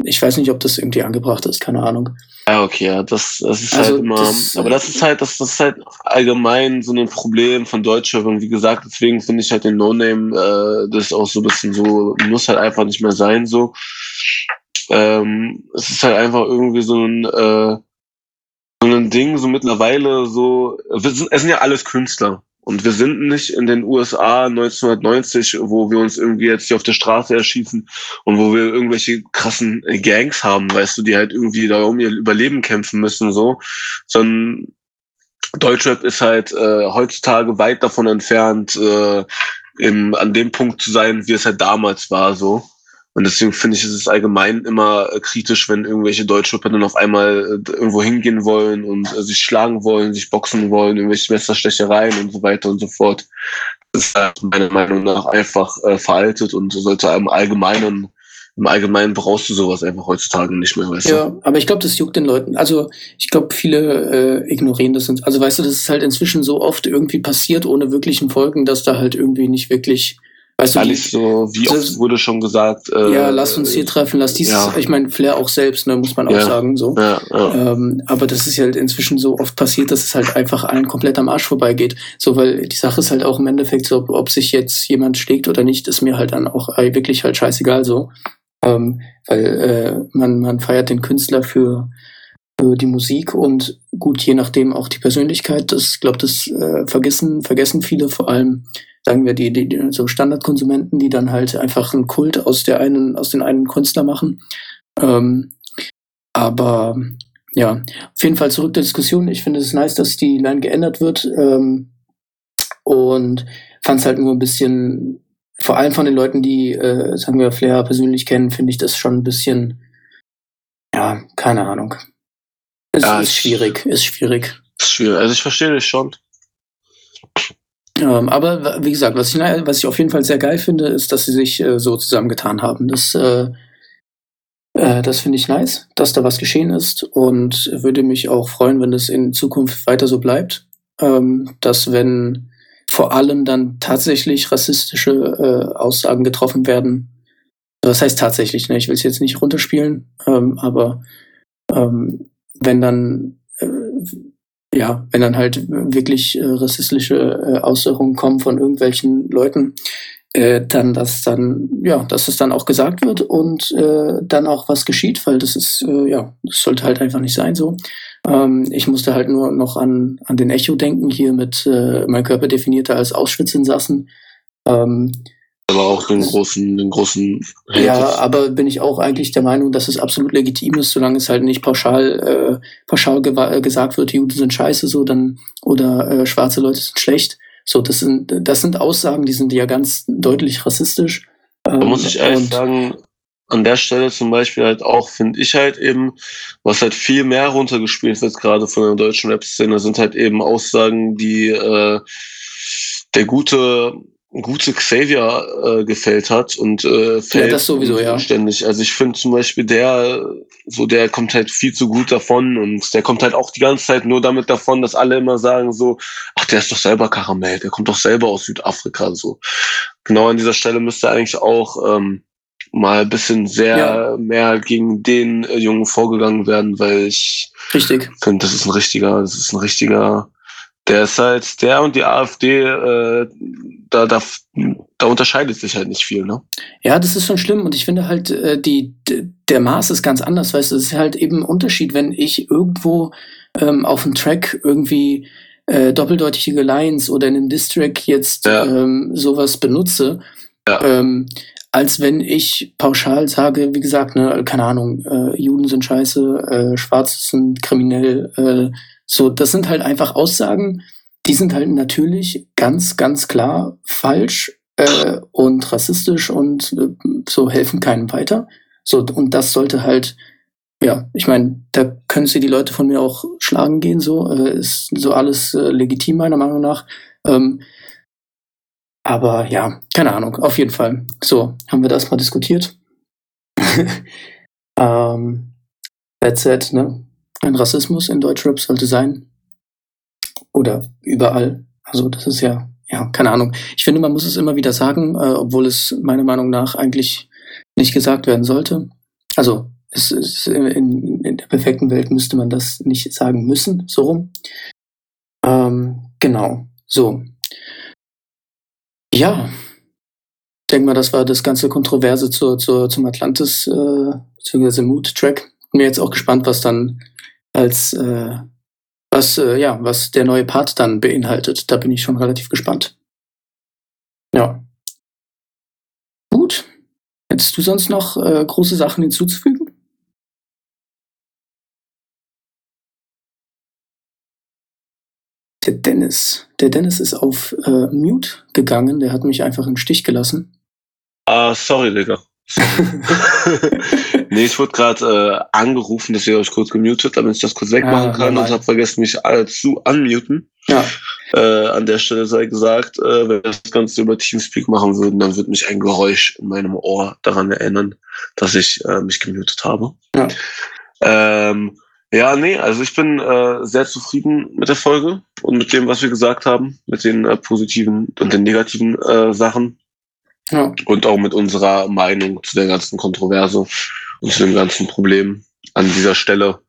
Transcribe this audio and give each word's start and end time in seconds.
ich 0.04 0.22
weiß 0.22 0.36
nicht, 0.36 0.50
ob 0.52 0.60
das 0.60 0.78
irgendwie 0.78 1.02
angebracht 1.02 1.46
ist, 1.46 1.60
keine 1.60 1.82
Ahnung. 1.82 2.10
Ja, 2.46 2.62
okay, 2.62 2.86
ja, 2.86 3.02
das, 3.02 3.42
das 3.44 3.60
ist 3.60 3.74
also 3.74 3.94
halt 3.94 4.04
immer, 4.04 4.18
das, 4.18 4.56
aber 4.56 4.70
das 4.70 4.88
ist 4.88 5.02
halt, 5.02 5.20
das, 5.20 5.36
das 5.38 5.50
ist 5.50 5.60
halt 5.60 5.76
allgemein 6.04 6.80
so 6.80 6.92
ein 6.92 7.08
Problem 7.08 7.66
von 7.66 7.82
Deutschrap 7.82 8.24
wie 8.24 8.48
gesagt, 8.48 8.84
deswegen 8.86 9.20
finde 9.20 9.42
ich 9.42 9.50
halt 9.50 9.64
den 9.64 9.76
No-Name, 9.76 10.30
äh, 10.30 10.90
das 10.92 11.06
ist 11.06 11.12
auch 11.12 11.26
so 11.26 11.40
ein 11.40 11.44
bisschen 11.44 11.72
so, 11.74 12.14
muss 12.28 12.48
halt 12.48 12.58
einfach 12.58 12.84
nicht 12.84 13.02
mehr 13.02 13.12
sein, 13.12 13.46
so. 13.46 13.72
Ähm, 14.90 15.64
es 15.74 15.90
ist 15.90 16.04
halt 16.04 16.16
einfach 16.16 16.44
irgendwie 16.44 16.82
so 16.82 17.04
ein, 17.04 17.24
äh, 17.24 17.76
so 18.82 18.88
ein 18.88 19.10
Ding, 19.10 19.36
so 19.36 19.48
mittlerweile 19.48 20.26
so, 20.26 20.78
es 20.90 21.18
sind 21.42 21.48
ja 21.50 21.58
alles 21.58 21.84
Künstler. 21.84 22.42
Und 22.62 22.84
wir 22.84 22.92
sind 22.92 23.20
nicht 23.20 23.50
in 23.50 23.66
den 23.66 23.84
USA 23.84 24.46
1990, 24.46 25.58
wo 25.60 25.90
wir 25.90 25.98
uns 25.98 26.18
irgendwie 26.18 26.46
jetzt 26.46 26.68
hier 26.68 26.76
auf 26.76 26.82
der 26.82 26.92
Straße 26.92 27.34
erschießen 27.34 27.88
und 28.24 28.38
wo 28.38 28.54
wir 28.54 28.62
irgendwelche 28.72 29.22
krassen 29.32 29.82
Gangs 30.02 30.44
haben, 30.44 30.72
weißt 30.72 30.98
du, 30.98 31.02
die 31.02 31.16
halt 31.16 31.32
irgendwie 31.32 31.68
da 31.68 31.82
um 31.82 31.98
ihr 31.98 32.10
Überleben 32.10 32.60
kämpfen 32.60 33.00
müssen, 33.00 33.32
so. 33.32 33.58
Sondern 34.06 34.68
Deutschrap 35.58 36.04
ist 36.04 36.20
halt 36.20 36.52
äh, 36.52 36.86
heutzutage 36.86 37.58
weit 37.58 37.82
davon 37.82 38.06
entfernt, 38.06 38.76
äh, 38.76 39.24
im, 39.78 40.14
an 40.14 40.32
dem 40.32 40.52
Punkt 40.52 40.80
zu 40.82 40.92
sein, 40.92 41.26
wie 41.26 41.32
es 41.32 41.46
halt 41.46 41.60
damals 41.60 42.10
war, 42.10 42.36
so. 42.36 42.62
Und 43.14 43.24
deswegen 43.24 43.52
finde 43.52 43.76
ich, 43.76 43.84
ist 43.84 43.90
es 43.90 44.08
allgemein 44.08 44.64
immer 44.64 45.08
äh, 45.12 45.20
kritisch, 45.20 45.68
wenn 45.68 45.84
irgendwelche 45.84 46.24
Deutschrapper 46.24 46.70
dann 46.70 46.84
auf 46.84 46.94
einmal 46.94 47.60
äh, 47.66 47.72
irgendwo 47.72 48.02
hingehen 48.02 48.44
wollen 48.44 48.84
und 48.84 49.12
äh, 49.12 49.22
sich 49.22 49.38
schlagen 49.38 49.82
wollen, 49.82 50.14
sich 50.14 50.30
boxen 50.30 50.70
wollen, 50.70 50.96
irgendwelche 50.96 51.32
Messerstechereien 51.32 52.18
und 52.20 52.32
so 52.32 52.42
weiter 52.42 52.70
und 52.70 52.78
so 52.78 52.86
fort. 52.86 53.26
Das 53.92 54.06
ist 54.06 54.14
halt 54.14 54.40
meiner 54.42 54.72
Meinung 54.72 55.02
nach 55.02 55.26
einfach 55.26 55.76
äh, 55.82 55.98
veraltet 55.98 56.54
und 56.54 56.72
sollte 56.72 57.08
im 57.08 57.28
Allgemeinen 57.28 58.08
im 58.56 58.66
Allgemeinen 58.66 59.14
brauchst 59.14 59.48
du 59.48 59.54
sowas 59.54 59.82
einfach 59.82 60.06
heutzutage 60.06 60.54
nicht 60.54 60.76
mehr, 60.76 60.90
weißt 60.90 61.08
du? 61.08 61.14
Ja, 61.14 61.36
aber 61.42 61.56
ich 61.56 61.66
glaube, 61.66 61.82
das 61.82 61.96
juckt 61.96 62.16
den 62.16 62.26
Leuten. 62.26 62.56
Also 62.56 62.90
ich 63.16 63.30
glaube, 63.30 63.54
viele 63.54 64.44
äh, 64.44 64.52
ignorieren 64.52 64.92
das. 64.92 65.08
Also 65.22 65.40
weißt 65.40 65.60
du, 65.60 65.62
das 65.62 65.72
ist 65.72 65.88
halt 65.88 66.02
inzwischen 66.02 66.42
so 66.42 66.60
oft 66.60 66.86
irgendwie 66.86 67.20
passiert, 67.20 67.64
ohne 67.64 67.90
wirklichen 67.90 68.28
Folgen, 68.28 68.66
dass 68.66 68.82
da 68.82 68.98
halt 68.98 69.14
irgendwie 69.14 69.48
nicht 69.48 69.70
wirklich 69.70 70.18
Weißt 70.60 70.74
du, 70.74 70.80
Alles 70.80 71.10
so, 71.10 71.48
wie 71.54 71.70
oft 71.70 71.96
wurde 71.96 72.18
schon 72.18 72.38
gesagt. 72.38 72.90
Äh, 72.94 73.14
ja, 73.14 73.30
lass 73.30 73.56
uns 73.56 73.72
hier 73.72 73.86
treffen, 73.86 74.20
lass 74.20 74.34
dies. 74.34 74.50
Ja. 74.50 74.74
Ich 74.76 74.90
meine, 74.90 75.08
Flair 75.08 75.38
auch 75.38 75.48
selbst, 75.48 75.86
ne, 75.86 75.96
muss 75.96 76.18
man 76.18 76.28
auch 76.28 76.32
ja. 76.32 76.42
sagen. 76.42 76.76
so. 76.76 76.94
Ja, 76.98 77.18
ähm, 77.32 78.02
aber 78.04 78.26
das 78.26 78.46
ist 78.46 78.58
halt 78.58 78.76
inzwischen 78.76 79.16
so 79.16 79.38
oft 79.38 79.56
passiert, 79.56 79.90
dass 79.90 80.04
es 80.04 80.14
halt 80.14 80.36
einfach 80.36 80.64
allen 80.64 80.86
komplett 80.86 81.18
am 81.18 81.30
Arsch 81.30 81.44
vorbeigeht. 81.44 81.96
So, 82.18 82.36
weil 82.36 82.68
die 82.68 82.76
Sache 82.76 83.00
ist 83.00 83.10
halt 83.10 83.24
auch 83.24 83.38
im 83.38 83.46
Endeffekt 83.46 83.86
so, 83.86 83.96
ob, 83.96 84.10
ob 84.10 84.28
sich 84.28 84.52
jetzt 84.52 84.86
jemand 84.88 85.16
schlägt 85.16 85.48
oder 85.48 85.64
nicht, 85.64 85.88
ist 85.88 86.02
mir 86.02 86.18
halt 86.18 86.32
dann 86.32 86.46
auch 86.46 86.76
äh, 86.76 86.94
wirklich 86.94 87.24
halt 87.24 87.38
scheißegal 87.38 87.86
so. 87.86 88.10
Ähm, 88.62 89.00
weil 89.28 89.46
äh, 89.46 89.94
man, 90.12 90.40
man 90.40 90.60
feiert 90.60 90.90
den 90.90 91.00
Künstler 91.00 91.42
für, 91.42 91.88
für 92.60 92.74
die 92.76 92.84
Musik 92.84 93.34
und 93.34 93.80
gut, 93.98 94.20
je 94.20 94.34
nachdem 94.34 94.74
auch 94.74 94.88
die 94.88 94.98
Persönlichkeit. 94.98 95.72
Das 95.72 96.00
glaube, 96.00 96.18
das 96.18 96.46
äh, 96.48 96.86
vergessen, 96.86 97.40
vergessen 97.40 97.80
viele 97.80 98.10
vor 98.10 98.28
allem 98.28 98.66
sagen 99.10 99.26
wir, 99.26 99.34
die, 99.34 99.52
die, 99.52 99.88
so 99.90 100.06
Standardkonsumenten, 100.06 101.00
die 101.00 101.08
dann 101.08 101.32
halt 101.32 101.56
einfach 101.56 101.92
einen 101.94 102.06
Kult 102.06 102.46
aus 102.46 102.62
der 102.62 102.78
einen, 102.78 103.16
aus 103.16 103.30
den 103.30 103.42
einen 103.42 103.66
Künstler 103.66 104.04
machen. 104.04 104.40
Ähm, 105.00 105.56
aber 106.32 106.94
ja, 107.52 107.82
auf 108.14 108.22
jeden 108.22 108.36
Fall 108.36 108.52
zurück 108.52 108.72
zur 108.72 108.84
Diskussion. 108.84 109.26
Ich 109.26 109.42
finde 109.42 109.58
es 109.58 109.72
nice, 109.72 109.96
dass 109.96 110.16
die 110.16 110.38
Line 110.38 110.60
geändert 110.60 111.00
wird. 111.00 111.24
Ähm, 111.24 111.90
und 112.84 113.46
fand 113.82 113.98
es 113.98 114.06
halt 114.06 114.18
nur 114.18 114.32
ein 114.32 114.38
bisschen, 114.38 115.24
vor 115.58 115.76
allem 115.76 115.92
von 115.92 116.04
den 116.04 116.14
Leuten, 116.14 116.40
die, 116.40 116.72
äh, 116.74 117.16
sagen 117.16 117.40
wir, 117.40 117.50
Flair 117.50 117.82
persönlich 117.82 118.26
kennen, 118.26 118.52
finde 118.52 118.70
ich 118.70 118.78
das 118.78 118.96
schon 118.96 119.14
ein 119.14 119.24
bisschen, 119.24 119.82
ja, 120.94 121.20
keine 121.34 121.66
Ahnung. 121.66 121.96
Es 122.92 123.02
ja, 123.02 123.20
ist 123.20 123.34
schwierig, 123.34 123.84
ist 123.86 124.04
schwierig. 124.04 124.62
Ist 124.78 124.92
schwierig. 124.92 125.18
Also 125.18 125.32
ich 125.32 125.42
verstehe 125.42 125.72
dich 125.72 125.84
schon. 125.84 126.14
Ähm, 128.00 128.28
aber 128.28 128.82
wie 128.82 128.90
gesagt, 128.90 129.16
was 129.16 129.34
ich, 129.34 129.40
was 129.40 129.78
ich 129.78 129.86
auf 129.86 129.98
jeden 129.98 130.10
Fall 130.10 130.24
sehr 130.24 130.38
geil 130.38 130.58
finde, 130.58 130.86
ist, 130.86 131.12
dass 131.12 131.24
sie 131.24 131.32
sich 131.32 131.60
äh, 131.60 131.78
so 131.78 131.96
zusammengetan 131.96 132.62
haben. 132.62 132.88
Das, 132.88 133.14
äh, 133.14 133.48
äh, 134.74 135.02
das 135.02 135.20
finde 135.20 135.36
ich 135.36 135.48
nice, 135.48 135.88
dass 135.94 136.12
da 136.12 136.24
was 136.24 136.38
geschehen 136.38 136.70
ist 136.70 137.02
und 137.02 137.70
würde 137.72 138.02
mich 138.02 138.28
auch 138.28 138.48
freuen, 138.48 138.80
wenn 138.80 138.90
das 138.90 139.08
in 139.08 139.32
Zukunft 139.32 139.86
weiter 139.86 140.06
so 140.06 140.20
bleibt. 140.20 140.66
Ähm, 141.00 141.56
dass 141.60 141.92
wenn 141.92 142.50
vor 142.90 143.12
allem 143.12 143.44
dann 143.44 143.78
tatsächlich 143.80 144.50
rassistische 144.52 145.12
äh, 145.12 145.76
Aussagen 145.76 146.24
getroffen 146.24 146.66
werden, 146.66 147.08
das 147.80 148.02
heißt 148.02 148.18
tatsächlich, 148.18 148.68
ne? 148.68 148.76
ich 148.76 148.88
will 148.88 148.94
es 148.94 149.02
jetzt 149.02 149.20
nicht 149.20 149.40
runterspielen, 149.40 150.10
ähm, 150.26 150.58
aber 150.58 151.02
ähm, 151.72 152.30
wenn 152.60 152.80
dann 152.80 153.39
ja, 154.74 155.06
wenn 155.10 155.20
dann 155.20 155.36
halt 155.36 155.68
wirklich 155.68 156.38
äh, 156.38 156.44
rassistische 156.44 157.16
äh, 157.16 157.60
Äußerungen 157.60 158.14
kommen 158.14 158.38
von 158.38 158.58
irgendwelchen 158.58 159.28
Leuten, 159.28 159.74
äh, 160.32 160.64
dann, 160.64 160.94
dass 160.94 161.22
dann, 161.22 161.68
ja, 161.82 162.04
dass 162.04 162.28
es 162.28 162.36
dann 162.36 162.52
auch 162.52 162.64
gesagt 162.64 163.04
wird 163.04 163.20
und 163.20 163.72
äh, 163.72 164.20
dann 164.22 164.46
auch 164.46 164.68
was 164.68 164.84
geschieht, 164.84 165.26
weil 165.26 165.38
das 165.38 165.56
ist, 165.56 165.82
äh, 165.82 166.08
ja, 166.08 166.32
das 166.44 166.62
sollte 166.62 166.84
halt 166.84 167.00
einfach 167.00 167.18
nicht 167.18 167.34
sein 167.34 167.56
so. 167.56 167.76
Ähm, 168.26 168.68
ich 168.70 168.86
musste 168.86 169.14
halt 169.14 169.28
nur 169.28 169.50
noch 169.50 169.76
an, 169.76 170.20
an 170.26 170.36
den 170.36 170.50
Echo 170.50 170.76
denken, 170.76 171.10
hier 171.10 171.32
mit 171.32 171.66
äh, 171.66 172.04
mein 172.06 172.22
Körper 172.22 172.46
definierte 172.46 172.94
als 172.94 173.12
Auschwitz-Insassen. 173.12 174.08
Ähm, 174.66 175.10
aber 175.70 175.82
auch 175.82 176.06
den 176.06 176.20
großen, 176.20 176.76
den 176.76 176.90
großen. 176.90 177.40
Ja, 177.74 178.16
aber 178.16 178.50
bin 178.50 178.66
ich 178.66 178.80
auch 178.80 178.98
eigentlich 178.98 179.32
der 179.32 179.42
Meinung, 179.42 179.72
dass 179.72 179.88
es 179.88 179.98
absolut 179.98 180.32
legitim 180.32 180.74
ist, 180.74 180.90
solange 180.90 181.16
es 181.16 181.28
halt 181.28 181.42
nicht 181.42 181.62
pauschal, 181.62 182.60
äh, 182.60 182.66
pauschal 182.86 183.22
äh, 183.24 183.60
gesagt 183.60 183.96
wird, 183.96 184.12
Juden 184.12 184.36
sind 184.36 184.52
scheiße, 184.52 184.88
so 184.88 185.04
dann 185.04 185.38
oder 185.62 186.10
äh, 186.10 186.26
schwarze 186.26 186.60
Leute 186.60 186.80
sind 186.80 186.98
schlecht. 186.98 187.38
So, 187.64 187.82
das 187.82 188.00
sind, 188.00 188.32
das 188.40 188.60
sind 188.60 188.80
Aussagen, 188.80 189.24
die 189.24 189.32
sind 189.32 189.52
ja 189.52 189.66
ganz 189.66 190.04
deutlich 190.08 190.64
rassistisch. 190.66 191.28
Ähm, 191.66 191.80
da 191.80 191.86
muss 191.86 192.06
ich 192.06 192.18
ehrlich 192.18 192.48
sagen, 192.48 192.94
an 193.48 193.64
der 193.64 193.76
Stelle 193.76 194.10
zum 194.10 194.30
Beispiel 194.30 194.64
halt 194.64 194.82
auch, 194.82 195.08
finde 195.08 195.40
ich 195.40 195.54
halt 195.54 195.76
eben, 195.78 196.12
was 196.62 196.82
halt 196.82 196.94
viel 196.94 197.24
mehr 197.24 197.48
runtergespielt 197.48 198.20
wird, 198.22 198.36
gerade 198.36 198.66
von 198.66 198.84
der 198.84 199.06
deutschen 199.06 199.30
Rap-Szene, 199.30 199.78
sind 199.78 199.98
halt 199.98 200.14
eben 200.14 200.40
Aussagen, 200.40 201.16
die 201.16 201.48
äh, 201.48 202.00
der 203.14 203.24
gute 203.24 203.92
gute 204.30 204.72
Xavier 204.72 205.44
äh, 205.64 205.84
gefällt 205.84 206.30
hat 206.30 206.56
und 206.56 206.84
äh, 206.84 207.20
fällt 207.20 207.46
ja, 207.46 207.50
das 207.50 207.66
sowieso, 207.66 207.98
ja. 207.98 208.18
ständig. 208.18 208.64
Also 208.64 208.80
ich 208.82 208.92
finde 208.92 209.18
zum 209.18 209.32
Beispiel 209.32 209.64
der, 209.64 210.24
so 210.66 210.86
der 210.86 211.08
kommt 211.08 211.34
halt 211.34 211.50
viel 211.50 211.72
zu 211.72 211.88
gut 211.88 212.12
davon 212.12 212.56
und 212.56 212.94
der 212.94 213.02
kommt 213.02 213.24
halt 213.24 213.34
auch 213.34 213.50
die 213.50 213.60
ganze 213.60 213.86
Zeit 213.86 214.04
nur 214.04 214.20
damit 214.20 214.48
davon, 214.48 214.82
dass 214.82 214.94
alle 214.94 215.16
immer 215.16 215.36
sagen 215.36 215.72
so, 215.72 215.98
ach 216.36 216.44
der 216.44 216.60
ist 216.60 216.70
doch 216.70 216.76
selber 216.76 217.10
Karamell, 217.10 217.58
der 217.58 217.70
kommt 217.70 217.88
doch 217.88 217.96
selber 217.96 218.28
aus 218.28 218.44
Südafrika 218.44 219.12
so. 219.14 219.40
Genau 220.04 220.28
an 220.28 220.36
dieser 220.36 220.54
Stelle 220.54 220.78
müsste 220.78 221.10
eigentlich 221.10 221.36
auch 221.36 221.96
ähm, 221.96 222.22
mal 222.70 223.00
ein 223.00 223.08
bisschen 223.08 223.48
sehr 223.48 223.78
ja. 223.78 224.16
mehr 224.16 224.60
gegen 224.60 225.02
den 225.02 225.42
äh, 225.44 225.56
Jungen 225.56 225.86
vorgegangen 225.86 226.46
werden, 226.46 226.78
weil 226.78 227.06
ich 227.06 227.50
Richtig. 227.74 228.08
finde, 228.22 228.46
das 228.46 228.54
ist 228.54 228.64
ein 228.64 228.70
richtiger, 228.70 229.20
das 229.20 229.34
ist 229.34 229.52
ein 229.52 229.58
richtiger, 229.58 230.30
der 230.86 231.02
ist 231.02 231.18
halt, 231.18 231.60
der 231.62 231.82
und 231.82 231.96
die 231.96 232.04
AfD, 232.04 232.60
äh, 232.60 233.26
da, 233.90 234.06
da, 234.06 234.22
da 234.98 235.06
unterscheidet 235.06 235.56
sich 235.56 235.76
halt 235.76 235.88
nicht 235.88 236.04
viel, 236.04 236.24
ne? 236.24 236.40
Ja, 236.82 236.98
das 236.98 237.16
ist 237.16 237.26
schon 237.26 237.38
schlimm 237.38 237.64
und 237.66 237.74
ich 237.74 237.84
finde 237.84 238.08
halt, 238.08 238.30
äh, 238.30 238.60
die, 238.60 238.94
der 239.48 239.60
Maß 239.60 239.90
ist 239.90 240.02
ganz 240.02 240.20
anders, 240.20 240.54
weißt 240.54 240.72
du, 240.72 240.76
es 240.76 240.84
ist 240.84 240.94
halt 240.94 241.16
eben 241.16 241.38
ein 241.38 241.44
Unterschied, 241.44 241.92
wenn 241.92 242.12
ich 242.12 242.50
irgendwo 242.50 243.12
ähm, 243.58 243.84
auf 243.84 244.04
dem 244.04 244.14
Track 244.14 244.60
irgendwie 244.64 245.26
äh, 245.66 245.92
doppeldeutige 245.92 246.62
Lines 246.62 247.10
oder 247.10 247.28
in 247.28 247.36
einem 247.36 247.48
Distrack 247.48 248.06
jetzt 248.06 248.46
ja. 248.46 248.64
ähm, 248.64 249.10
sowas 249.14 249.56
benutze, 249.56 250.20
ja. 250.68 250.82
ähm, 250.82 251.26
als 251.72 252.00
wenn 252.00 252.20
ich 252.20 252.74
pauschal 252.78 253.28
sage, 253.28 253.74
wie 253.74 253.80
gesagt, 253.80 254.16
ne, 254.16 254.42
keine 254.44 254.64
Ahnung, 254.64 255.04
äh, 255.04 255.40
Juden 255.40 255.68
sind 255.68 255.84
scheiße, 255.84 256.72
äh, 256.74 256.76
Schwarze 256.76 257.16
sind 257.20 257.62
kriminell. 257.62 258.32
Äh, 258.36 258.76
so, 259.06 259.28
das 259.28 259.52
sind 259.52 259.68
halt 259.68 259.82
einfach 259.82 260.14
Aussagen, 260.14 260.82
die 261.30 261.34
sind 261.34 261.54
halt 261.54 261.68
natürlich 261.68 262.48
ganz, 262.56 262.96
ganz 262.96 263.28
klar 263.28 263.78
falsch 263.84 264.50
äh, 264.74 265.20
und 265.30 265.70
rassistisch 265.70 266.28
und 266.28 266.72
äh, 266.72 266.88
so 267.28 267.48
helfen 267.48 267.78
keinem 267.78 268.10
weiter. 268.10 268.48
So, 268.82 269.06
und 269.14 269.32
das 269.32 269.52
sollte 269.52 269.84
halt, 269.84 270.16
ja, 270.82 271.08
ich 271.14 271.28
meine, 271.28 271.62
da 271.70 271.96
können 272.08 272.26
sie 272.26 272.40
die 272.40 272.48
Leute 272.48 272.72
von 272.72 272.88
mir 272.88 273.00
auch 273.00 273.24
schlagen 273.38 273.78
gehen, 273.78 274.00
so, 274.00 274.28
äh, 274.28 274.58
ist 274.58 274.90
so 274.98 275.12
alles 275.12 275.54
äh, 275.54 275.70
legitim 275.70 276.16
meiner 276.16 276.36
Meinung 276.36 276.60
nach. 276.60 276.84
Ähm, 277.24 277.60
aber 279.04 279.46
ja, 279.46 279.78
keine 279.94 280.12
Ahnung, 280.12 280.34
auf 280.34 280.58
jeden 280.58 280.72
Fall. 280.72 281.06
So, 281.22 281.56
haben 281.68 281.82
wir 281.82 281.88
das 281.88 282.10
mal 282.10 282.16
diskutiert. 282.16 282.76
ähm, 284.76 285.52
that's 286.18 286.44
it, 286.44 286.72
ne? 286.72 287.06
Ein 287.40 287.54
Rassismus 287.54 288.08
in 288.08 288.20
Deutschrap 288.20 288.58
sollte 288.58 288.86
sein. 288.86 289.29
Oder 290.52 290.88
überall. 291.02 291.64
Also, 291.82 292.08
das 292.08 292.26
ist 292.26 292.40
ja, 292.40 292.68
ja, 292.88 293.06
keine 293.06 293.30
Ahnung. 293.30 293.52
Ich 293.76 293.84
finde, 293.84 294.00
man 294.00 294.12
muss 294.12 294.24
es 294.24 294.36
immer 294.36 294.56
wieder 294.56 294.72
sagen, 294.72 295.14
äh, 295.14 295.34
obwohl 295.34 295.66
es 295.66 295.96
meiner 296.02 296.24
Meinung 296.24 296.50
nach 296.50 296.74
eigentlich 296.74 297.28
nicht 297.76 297.94
gesagt 297.94 298.26
werden 298.26 298.44
sollte. 298.44 298.88
Also, 299.36 299.70
es 299.90 300.10
ist 300.12 300.46
in, 300.46 301.20
in 301.24 301.36
der 301.36 301.46
perfekten 301.46 301.90
Welt 301.90 302.10
müsste 302.10 302.36
man 302.36 302.48
das 302.48 302.80
nicht 302.80 303.12
sagen 303.12 303.46
müssen, 303.46 303.84
so 303.88 304.02
rum. 304.02 304.32
Ähm, 305.44 306.10
genau. 306.20 306.66
So, 306.86 307.22
ja, 309.12 309.48
ich 309.48 310.72
denke 310.72 310.86
mal, 310.86 310.94
das 310.94 311.12
war 311.12 311.24
das 311.24 311.42
ganze 311.42 311.68
Kontroverse 311.68 312.30
zur, 312.30 312.58
zur, 312.58 312.88
zum 312.88 313.06
Atlantis 313.06 313.66
äh, 313.66 314.12
bzw. 314.36 314.82
Mood-Track. 314.82 315.50
Bin 315.72 315.78
mir 315.78 315.84
jetzt 315.84 315.98
auch 315.98 316.10
gespannt, 316.10 316.46
was 316.46 316.60
dann 316.60 317.00
als 317.52 317.92
äh, 317.92 318.38
was 319.10 319.38
äh, 319.38 319.56
ja 319.58 319.78
was 319.82 320.10
der 320.10 320.24
neue 320.24 320.44
Part 320.44 320.78
dann 320.78 321.00
beinhaltet. 321.00 321.70
Da 321.70 321.76
bin 321.76 321.90
ich 321.90 322.02
schon 322.02 322.16
relativ 322.16 322.48
gespannt. 322.48 322.96
Ja. 324.34 324.64
Gut. 326.32 326.64
Hättest 327.30 327.56
du 327.56 327.62
sonst 327.62 327.90
noch 327.90 328.16
äh, 328.16 328.44
große 328.44 328.76
Sachen 328.76 329.02
hinzuzufügen? 329.02 329.70
Der 335.66 335.74
Dennis. 335.74 336.48
Der 336.58 336.70
Dennis 336.70 337.00
ist 337.00 337.14
auf 337.14 337.54
äh, 337.64 337.86
Mute 337.92 338.30
gegangen. 338.52 339.00
Der 339.00 339.12
hat 339.12 339.24
mich 339.24 339.42
einfach 339.42 339.66
im 339.66 339.76
Stich 339.76 340.04
gelassen. 340.04 340.56
Ah, 341.26 341.54
sorry, 341.54 341.92
Digga. 341.92 342.22
nee, 344.30 344.44
ich 344.44 344.58
wurde 344.58 344.72
gerade 344.72 345.04
äh, 345.04 345.44
angerufen, 345.56 346.12
dass 346.12 346.26
ihr 346.26 346.38
euch 346.38 346.50
kurz 346.50 346.70
gemutet, 346.70 347.16
damit 347.16 347.36
ich 347.36 347.42
das 347.42 347.54
kurz 347.54 347.70
wegmachen 347.70 348.10
ah, 348.10 348.16
kann 348.16 348.36
und 348.36 348.50
habe 348.50 348.62
vergessen, 348.62 349.00
mich 349.00 349.24
alle 349.24 349.46
zu 349.46 349.80
unmuten. 349.84 350.50
Ja. 350.66 350.84
Äh, 351.32 351.68
an 351.68 351.86
der 351.86 351.98
Stelle 351.98 352.26
sei 352.26 352.46
gesagt, 352.46 352.98
äh, 352.98 353.28
wenn 353.28 353.28
wir 353.28 353.40
das 353.40 353.62
Ganze 353.70 354.02
über 354.02 354.18
Teamspeak 354.18 354.68
machen 354.68 354.96
würden, 354.96 355.20
dann 355.20 355.36
würde 355.36 355.50
mich 355.50 355.68
ein 355.68 355.80
Geräusch 355.80 356.36
in 356.38 356.48
meinem 356.48 356.74
Ohr 356.74 357.16
daran 357.22 357.52
erinnern, 357.52 357.94
dass 358.36 358.54
ich 358.54 358.84
äh, 358.84 359.00
mich 359.00 359.20
gemutet 359.20 359.62
habe. 359.64 359.92
Ja. 360.14 360.28
Ähm, 361.02 361.78
ja, 362.12 362.34
nee, 362.34 362.56
also 362.56 362.82
ich 362.82 362.94
bin 362.94 363.20
äh, 363.20 363.64
sehr 363.64 363.86
zufrieden 363.86 364.50
mit 364.56 364.68
der 364.68 364.76
Folge 364.76 365.22
und 365.42 365.58
mit 365.58 365.72
dem, 365.72 365.86
was 365.86 366.02
wir 366.02 366.08
gesagt 366.08 366.44
haben, 366.44 366.80
mit 366.86 367.04
den 367.04 367.24
äh, 367.24 367.36
positiven 367.36 368.08
und 368.18 368.32
den 368.32 368.42
negativen 368.42 369.00
äh, 369.02 369.32
Sachen. 369.32 369.78
Ja. 370.50 370.74
Und 370.86 371.06
auch 371.06 371.16
mit 371.16 371.34
unserer 371.34 371.88
Meinung 371.88 372.42
zu 372.42 372.56
der 372.56 372.66
ganzen 372.66 372.98
Kontroverse 372.98 373.66
und 374.20 374.32
zu 374.32 374.44
dem 374.44 374.54
ganzen 374.54 374.86
Problem 374.86 375.44
an 375.74 375.86
dieser 375.92 376.14
Stelle. 376.14 376.60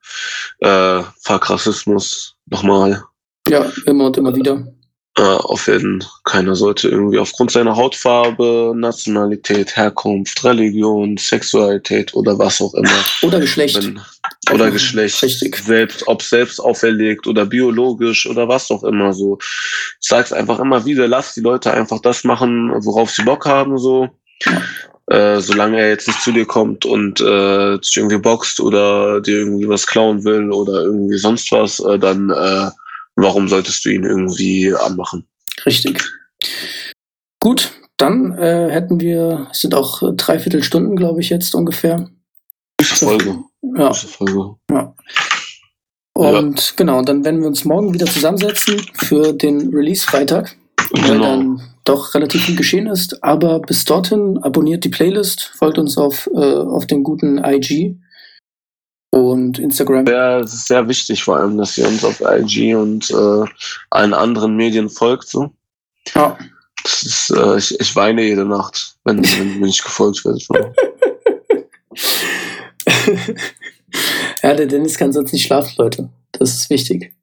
Äh, 0.60 1.02
Fuck 1.22 1.50
Rassismus 1.50 2.36
nochmal. 2.46 3.04
Ja, 3.48 3.72
immer 3.86 4.06
und 4.06 4.18
immer 4.18 4.36
wieder 4.36 4.64
äh, 5.18 5.22
auf 5.22 5.68
jeden 5.68 6.04
keiner 6.24 6.56
sollte 6.56 6.88
irgendwie 6.88 7.20
aufgrund 7.20 7.52
seiner 7.52 7.76
Hautfarbe, 7.76 8.74
Nationalität, 8.76 9.76
Herkunft, 9.76 10.44
Religion, 10.44 11.18
Sexualität 11.18 12.14
oder 12.14 12.38
was 12.38 12.62
auch 12.62 12.74
immer. 12.74 12.90
Oder 13.22 13.40
Geschlecht. 13.40 13.76
Wenn, 13.78 14.00
oder 14.52 14.72
Geschlecht. 14.72 15.22
Richtig. 15.22 15.58
Selbst, 15.58 16.08
ob 16.08 16.22
selbst 16.22 16.60
auferlegt 16.60 17.28
oder 17.28 17.46
biologisch 17.46 18.26
oder 18.26 18.48
was 18.48 18.72
auch 18.72 18.84
immer 18.84 19.14
so. 19.14 19.38
Ich 19.42 20.08
sag's 20.08 20.34
einfach 20.34 20.60
immer 20.60 20.86
wieder, 20.86 21.08
lass 21.08 21.34
die 21.34 21.42
Leute 21.42 21.72
einfach 21.74 22.00
das 22.00 22.24
machen, 22.24 22.72
worauf 22.86 23.12
sie 23.12 23.24
Bock 23.24 23.46
haben, 23.46 23.78
so. 23.78 24.10
Äh, 25.08 25.42
solange 25.42 25.80
er 25.80 25.90
jetzt 25.90 26.08
nicht 26.08 26.22
zu 26.22 26.32
dir 26.32 26.46
kommt 26.46 26.86
und 26.86 27.20
äh, 27.20 27.78
dich 27.80 27.98
irgendwie 27.98 28.18
boxt 28.18 28.60
oder 28.60 29.20
dir 29.20 29.40
irgendwie 29.40 29.68
was 29.68 29.86
klauen 29.86 30.24
will 30.24 30.52
oder 30.52 30.84
irgendwie 30.84 31.18
sonst 31.18 31.52
was, 31.52 31.80
äh, 31.80 32.00
dann 32.00 32.30
äh, 32.30 32.70
warum 33.16 33.48
solltest 33.50 33.84
du 33.84 33.90
ihn 33.90 34.04
irgendwie 34.04 34.74
anmachen? 34.74 35.26
Richtig. 35.66 36.02
Gut, 37.40 37.72
dann 37.98 38.38
äh, 38.38 38.70
hätten 38.72 39.00
wir, 39.00 39.48
es 39.52 39.62
sind 39.62 39.76
auch 39.76 40.02
dreiviertel 40.16 40.64
Stunden, 40.64 40.96
glaube 40.96 41.20
ich, 41.22 41.30
jetzt 41.30 41.56
ungefähr. 41.56 42.10
Folge. 42.82 43.44
Ja. 43.62 43.94
Folge. 43.94 44.56
ja. 44.72 44.94
Und 46.14 46.60
ja. 46.60 46.74
genau, 46.76 47.02
dann 47.04 47.24
werden 47.24 47.42
wir 47.42 47.48
uns 47.48 47.64
morgen 47.64 47.94
wieder 47.94 48.06
zusammensetzen 48.06 48.82
für 48.94 49.34
den 49.34 49.74
Release-Freitag. 49.74 50.56
Genau. 50.94 51.08
Weil 51.08 51.20
dann 51.20 51.62
doch 51.84 52.14
relativ 52.14 52.46
viel 52.46 52.56
geschehen 52.56 52.88
ist. 52.88 53.24
Aber 53.24 53.60
bis 53.60 53.86
dorthin 53.86 54.38
abonniert 54.44 54.84
die 54.84 54.90
Playlist, 54.90 55.52
folgt 55.56 55.78
uns 55.78 55.98
auf, 55.98 56.30
äh, 56.34 56.38
auf 56.38 56.86
den 56.86 57.04
guten 57.04 57.38
IG 57.44 57.98
und 59.12 59.60
Instagram. 59.60 60.06
Ja, 60.06 60.40
es 60.40 60.54
ist 60.54 60.68
sehr 60.68 60.88
wichtig, 60.88 61.24
vor 61.24 61.38
allem, 61.38 61.58
dass 61.58 61.78
ihr 61.78 61.88
uns 61.88 62.04
auf 62.04 62.22
IG 62.22 62.76
und 62.76 63.10
äh, 63.12 63.46
allen 63.90 64.14
anderen 64.14 64.56
Medien 64.56 64.90
folgt. 64.90 65.28
So. 65.28 65.52
Ja. 66.14 66.38
Ist, 66.84 67.32
äh, 67.36 67.58
ich, 67.58 67.80
ich 67.80 67.96
weine 67.96 68.24
jede 68.24 68.46
Nacht, 68.46 68.96
wenn, 69.04 69.24
wenn 69.24 69.60
mir 69.60 69.68
nicht 69.68 69.84
gefolgt 69.84 70.26
wird. 70.26 70.48
ja, 74.44 74.54
der 74.54 74.66
Dennis 74.66 74.98
kann 74.98 75.14
sonst 75.14 75.34
nicht 75.34 75.46
schlafen, 75.46 75.74
Leute. 75.78 76.10
Das 76.32 76.54
ist 76.54 76.70
wichtig. 76.70 77.14